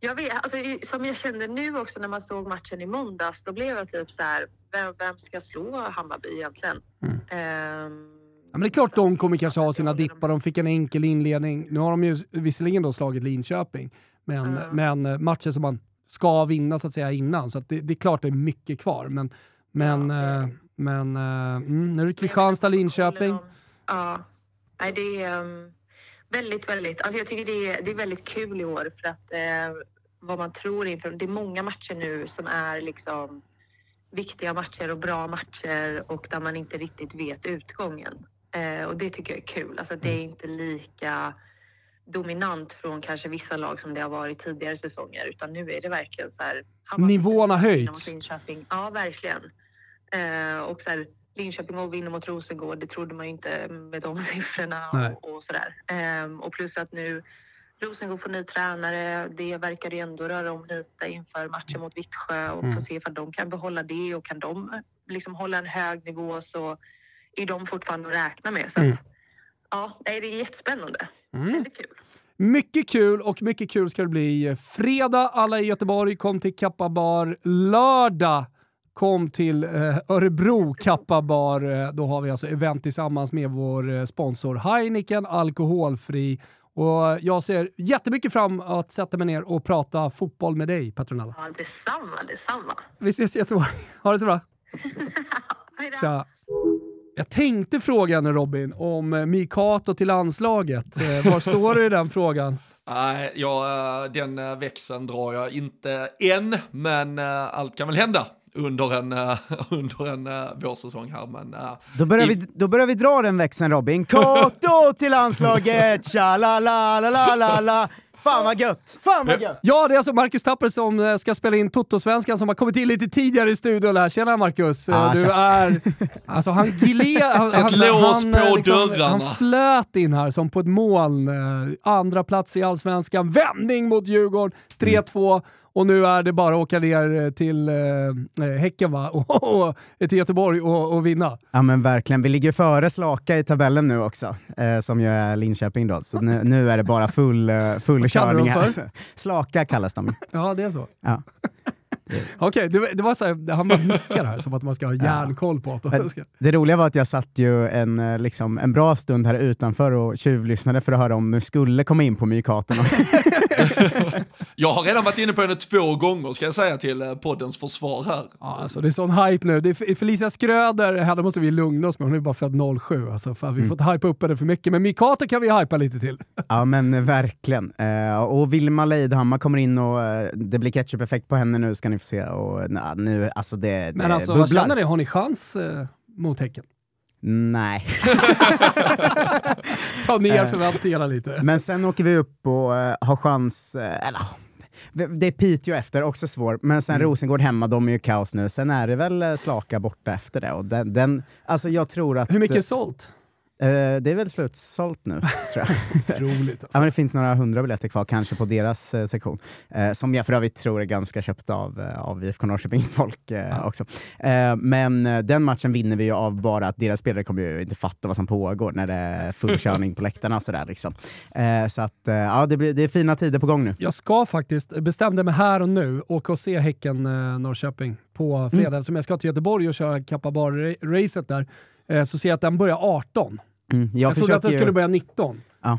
[0.00, 3.52] jag vet, alltså, som jag kände nu också när man såg matchen i måndags, då
[3.52, 6.76] blev jag typ så här, vem, vem ska slå Hammarby egentligen?
[7.02, 7.16] Mm.
[7.30, 8.12] Ehm,
[8.52, 10.28] Ja, men det är klart de kommer kanske ha sina dippar.
[10.28, 11.66] De fick en enkel inledning.
[11.70, 13.90] Nu har de ju visserligen då slagit Linköping,
[14.24, 14.76] men, Mm.
[14.76, 17.50] men eh, matcher som man ska vinna så att säga innan.
[17.50, 19.08] Så det, det är klart det är mycket kvar.
[19.08, 19.30] Men,
[19.72, 20.48] men, Ja, det.
[20.76, 22.12] men eh, mm, nu är det.
[22.14, 23.28] Kristianstad, Linköping.
[23.30, 23.38] De-
[23.86, 24.18] Ja.
[24.80, 25.72] Nej, det är ehm,
[26.28, 27.00] väldigt, väldigt...
[27.02, 29.76] Alltså jag tycker det är, det är väldigt kul i år för att eh,
[30.20, 31.10] vad man tror inför...
[31.10, 33.42] Det är många matcher nu som är liksom
[34.16, 38.26] viktiga matcher och bra matcher och där man inte riktigt vet utgången.
[38.50, 39.78] Eh, och det tycker jag är kul.
[39.78, 41.34] Alltså det är inte lika
[42.04, 45.88] dominant från kanske vissa lag som det har varit tidigare säsonger utan nu är det
[45.88, 46.64] verkligen så här...
[46.84, 48.30] Hammarby Nivåerna vinner höjts.
[48.70, 49.42] Ja, verkligen.
[50.12, 54.02] Eh, och så här, Linköping och vinner mot Rosengård, det trodde man ju inte med
[54.02, 55.14] de siffrorna Nej.
[55.22, 55.74] och, och sådär.
[55.86, 57.22] Eh, och plus att nu
[57.82, 62.50] Rosengård får ny tränare, det verkar ju ändå röra om lite inför matchen mot Vittsjö
[62.50, 62.74] och Mm.
[62.74, 64.70] få se ifall de kan behålla det och kan de
[65.08, 66.76] liksom hålla en hög nivå så
[67.36, 68.72] är de fortfarande att räkna med.
[68.72, 68.92] Så Mm.
[68.92, 68.98] att,
[69.70, 71.08] ja, nej, det är jättespännande.
[71.34, 71.52] Mm.
[71.52, 71.86] Väldigt kul.
[72.36, 74.56] Mycket kul och mycket kul ska det bli.
[74.70, 77.36] Fredag, alla i Göteborg, kom till Kappa Bar.
[77.42, 78.44] Lördag,
[78.92, 79.70] kom till eh,
[80.08, 81.60] Örebro Kappa Bar.
[81.72, 86.40] Eh, Då har vi alltså event tillsammans med vår eh, sponsor Heineken, alkoholfri.
[86.76, 91.34] Och jag ser jättemycket fram att sätta mig ner och prata fotboll med dig, Petronella.
[91.38, 92.72] Ja, detsamma, detsamma.
[92.98, 93.68] Vi ses i Göteborg.
[94.02, 94.40] Ha det så bra.
[95.78, 95.96] Hej då.
[96.00, 96.26] Tja.
[97.16, 100.96] Jag tänkte fråga nu Robin om eh, Mikato till landslaget.
[100.96, 102.58] Eh, Var står du i den frågan?
[102.88, 108.26] Nej, ja, eh, den växeln drar jag inte än, men allt kan väl hända
[108.56, 109.38] under en, eh,
[109.70, 111.26] under en eh, vårsäsong här.
[111.26, 111.60] Men, eh,
[111.98, 114.04] Då börjar, i- vi, då börjar vi dra den växeln Robin.
[114.04, 116.12] Kato till landslaget!
[116.12, 117.88] Tja la la la la la la
[118.24, 118.98] Fan vad gött!
[119.04, 119.58] Fan vad gött!
[119.62, 122.88] Ja, det är alltså Marcus Tapper som ska spela in Toto-svenskan som har kommit in
[122.88, 124.08] lite tidigare i studion här.
[124.08, 124.88] Tjena Marcus!
[124.88, 125.34] Ah, du tja.
[125.34, 125.80] är...
[126.26, 126.66] Alltså han.
[127.36, 129.24] Han, Sätt han, lås han, på eh, dörrarna.
[129.24, 131.28] Han flöt in här som på ett moln.
[131.84, 135.42] Andra plats i Allsvenskan, vändning mot Djurgården, 3-2.
[135.76, 137.74] Och nu är det bara att åka ner eh, till eh,
[138.46, 139.10] eh, Häcken va?
[139.12, 139.76] Och, och,
[140.08, 141.38] till Göteborg och, och vinna.
[141.50, 145.36] Ja men verkligen, vi ligger före Slaka i tabellen nu också, eh, som ju är
[145.36, 146.02] Linköping då.
[146.02, 148.62] Så nu, nu är det bara full, eh, full Vad körning här.
[148.62, 148.90] för?
[149.14, 150.14] Slaka kallas de.
[150.30, 150.86] Ja, det är så.
[151.00, 151.22] Ja.
[152.38, 154.86] Okej, det, var- det var så här, han bara nickar här som att man ska
[154.86, 156.24] ha järnkoll på ska...
[156.38, 160.18] Det roliga var att jag satt ju en, liksom, en bra stund här utanför och
[160.18, 162.82] tjuvlyssnade för att höra om du skulle komma in på myrkatorna.
[164.54, 167.58] jag har redan varit inne på henne två gånger, ska jag säga till eh, poddens
[167.58, 168.24] försvar här.
[168.40, 169.60] Ja, alltså det är sån hype nu.
[169.60, 172.08] Det är Felicia Skröder, henne måste vi lugna oss med.
[172.08, 172.52] Hon är bara född
[172.88, 173.10] 07.
[173.10, 174.72] Alltså, fan, vi får inte hypa upp henne för mycket.
[174.72, 176.18] Men Mikato kan vi hypa lite till.
[176.48, 177.72] Ja men eh, verkligen.
[177.78, 181.88] Eh, och Vilma Leidhammar kommer in och eh, det blir ketchup-effekt på henne nu ska
[181.88, 182.24] ni få se.
[182.24, 184.62] Och, na, nu, alltså det, det Men alltså, vad bubblar.
[184.62, 184.82] känner ni?
[184.82, 186.64] Har ni chans eh, mot Häcken?
[187.20, 187.86] Nej.
[190.06, 190.50] Ta ner Eh.
[190.50, 191.40] förväntningarna lite.
[191.42, 194.20] Men sen åker vi upp och eh, har chans, eh, eller
[194.92, 196.58] det- är Piteå efter, också svår.
[196.62, 197.08] Men sen Mm.
[197.08, 198.48] Rosengård hemma, de är ju kaos nu.
[198.48, 200.52] Sen är det väl Slaka borta efter det.
[200.52, 202.30] Och den, den, alltså jag tror att...
[202.32, 203.08] Hur mycket är sålt?
[203.60, 203.66] Eh,
[204.00, 205.20] det är väl slutsålt nu,
[205.52, 205.68] tror jag.
[206.16, 206.78] Otroligt Ja, alltså.
[206.78, 209.38] men det finns några hundra biljetter kvar, kanske på deras eh, sektion.
[209.70, 213.48] Eh, som jag för övrigt tror är ganska köpt av, eh, av IFK Norrköping-folk eh,
[213.48, 213.64] Ja.
[213.64, 213.84] också.
[214.18, 217.74] Eh, men den matchen vinner vi ju av bara att deras spelare kommer ju inte
[217.74, 220.64] fatta vad som pågår när det är full körning på läktarna och sådär.
[220.66, 220.94] Liksom.
[221.70, 223.74] Så att, ja, det, blir, det är fina tider på gång nu.
[223.78, 228.50] Jag ska faktiskt, bestämde mig här och nu, åka och se Häcken eh, Norrköping på
[228.50, 228.78] fredag.
[228.78, 231.46] Eftersom jag ska till Göteborg och köra Kappa Bar-racet där,
[232.06, 233.40] så ser jag att den börjar 18.
[233.72, 233.90] Mm.
[233.92, 235.42] Jag, Jag, trodde att den skulle börja 19.
[235.62, 235.78] Ja.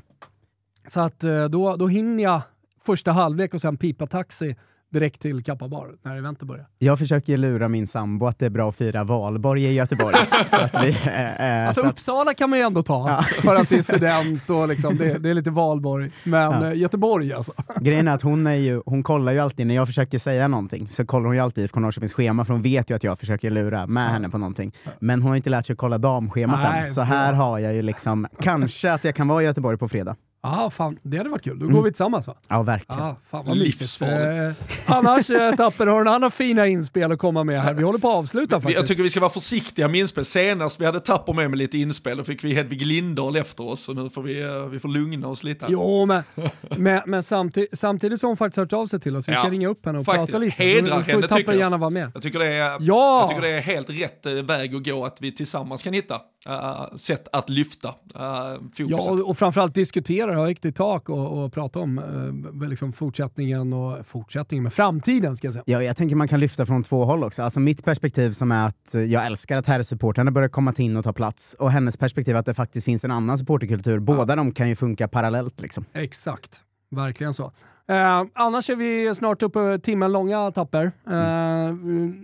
[0.88, 2.41] Så att eh, då, då hinner jag
[2.86, 4.55] första halvlek och sen pipa taxi
[4.93, 6.65] direkt till Kappa Bar när eventet börjar.
[6.79, 10.15] jag försöker lura min sambo att det är bra att fira valborg i Göteborg.
[10.49, 13.21] så att vi, eh, eh, Alltså så att, Uppsala kan man ju ändå ta Ja.
[13.41, 16.11] för att det är student och liksom, det, det är lite valborg.
[16.23, 16.67] Men Ja.
[16.71, 17.53] eh, Göteborg alltså.
[17.81, 20.89] grejen är att hon, är ju, hon kollar ju alltid, när jag försöker säga någonting,
[20.89, 23.49] så kollar hon ju alltid IFK Norrköpings schema, för hon vet ju att jag försöker
[23.49, 24.75] lura med henne på någonting.
[24.99, 27.73] Men hon har inte lärt sig att kolla damschemat Nej, än, så här har jag
[27.75, 30.15] ju liksom, kanske att jag kan vara i Göteborg på fredag.
[30.51, 31.59] Ja, fan, det hade varit kul.
[31.59, 32.35] Då går vi tillsammans va?
[32.47, 33.01] Ja, verkligen.
[33.03, 33.57] Ja, fan vad.
[33.57, 34.59] Livsfarligt.
[34.59, 37.73] Eh, annars, eh, Tapper, har du några andra fina inspel att komma med här?
[37.73, 38.77] Vi håller på att avsluta faktiskt.
[38.79, 40.25] Jag tycker vi ska vara försiktiga med inspel.
[40.25, 43.81] Senast vi hade Tapper med med lite inspel, då fick vi Hedvig Lindahl efter oss,
[43.83, 45.65] så nu får vi, eh, vi får lugna oss lite.
[45.69, 46.23] Jo, men,
[46.77, 49.27] men, men samtidigt, samtidigt så har hon faktiskt hört av sig till oss.
[49.27, 50.25] Vi ska Ja, ringa upp henne och faktiskt.
[50.27, 50.63] prata lite.
[50.63, 51.59] Hedrar henne, tycker jag.
[51.59, 52.11] gärna vara med.
[52.13, 53.19] Jag tycker, det är, Ja!
[53.19, 56.21] jag tycker det är helt rätt eh, väg att gå, att vi tillsammans kan hitta
[56.47, 57.93] eh, sätt att lyfta uh,
[58.53, 58.89] fokuset.
[58.89, 61.97] Ja, och, och framförallt diskutera, ha högt i tak och, och prata om
[62.61, 65.63] eh, liksom fortsättningen och fortsättningen, men framtiden ska jag säga.
[65.67, 67.43] Ja, jag tänker man kan lyfta från två håll också.
[67.43, 71.03] Alltså mitt perspektiv som är att jag älskar att herrsupportrarna börjar komma till in och
[71.03, 71.55] ta plats.
[71.59, 73.99] Och hennes perspektiv att det faktiskt finns en annan supporterkultur.
[73.99, 75.85] Båda de kan ju funka parallellt liksom.
[75.93, 77.51] Exakt, verkligen så.
[77.89, 80.91] Eh, annars är vi snart uppe timmen långa tapper.
[81.09, 81.75] Eh,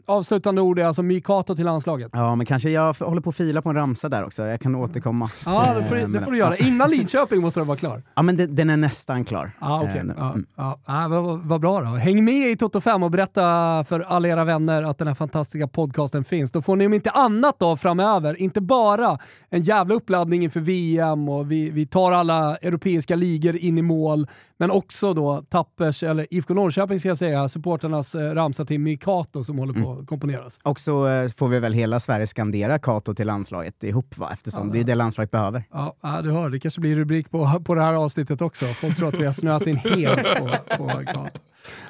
[0.05, 2.09] avslutande ord är alltså Mikato till landslaget.
[2.13, 4.43] Ja, men kanske jag håller på att fila på en ramsa där också.
[4.45, 5.29] Jag kan återkomma.
[5.45, 6.57] Ja, det får, Eh, det får du göra.
[6.57, 8.03] Innan Lidköping måste den vara klar.
[8.15, 9.51] Ja, men den, den är nästan klar.
[9.61, 9.97] Ja, okej.
[10.17, 10.45] Eh, mm.
[10.55, 11.85] ja, ja, vad, vad- vad bra då.
[11.87, 13.41] Häng med i Toto 5 och berätta
[13.89, 16.51] för alla era vänner att den här fantastiska podcasten finns.
[16.51, 19.17] Då får ni om inte annat då framöver, inte bara
[19.49, 24.27] en jävla uppladdning inför VM och vi, vi tar alla europeiska ligor in i mål,
[24.57, 29.43] men också då Tappers, eller IFK Norrköping ska jag säga, supporternas eh, ramsa till Mikato
[29.43, 30.01] som håller på Mm.
[30.01, 30.59] att komponeras.
[30.63, 34.29] Och så eh, får vi väl hela Sverige skandera Kato till landslaget ihop va?
[34.33, 35.63] Eftersom det är det landslaget behöver.
[35.71, 38.65] Ja, ja, du hör, det kanske blir rubrik på, på det här avsnittet också.
[38.65, 41.39] Folk tror att vi har snöat in helt på, på Kato.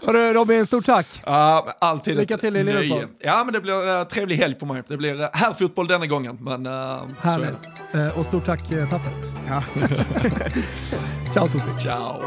[0.01, 1.22] Hörru Robin, stort tack!
[1.26, 2.89] Ja, men alltid Lycka till i Liverpool.
[2.89, 3.07] nöje.
[3.20, 4.84] Ja, men det blir uh, trevlig helg för mig.
[4.88, 7.01] Det blir uh, herrfotboll denna gången, men uh.
[7.20, 7.68] Härligt.
[7.93, 9.11] Eh, och stort tack eh, Tapper.
[9.47, 9.64] Ja.
[11.34, 11.82] Ciao Tutti.
[11.84, 12.22] Ciao.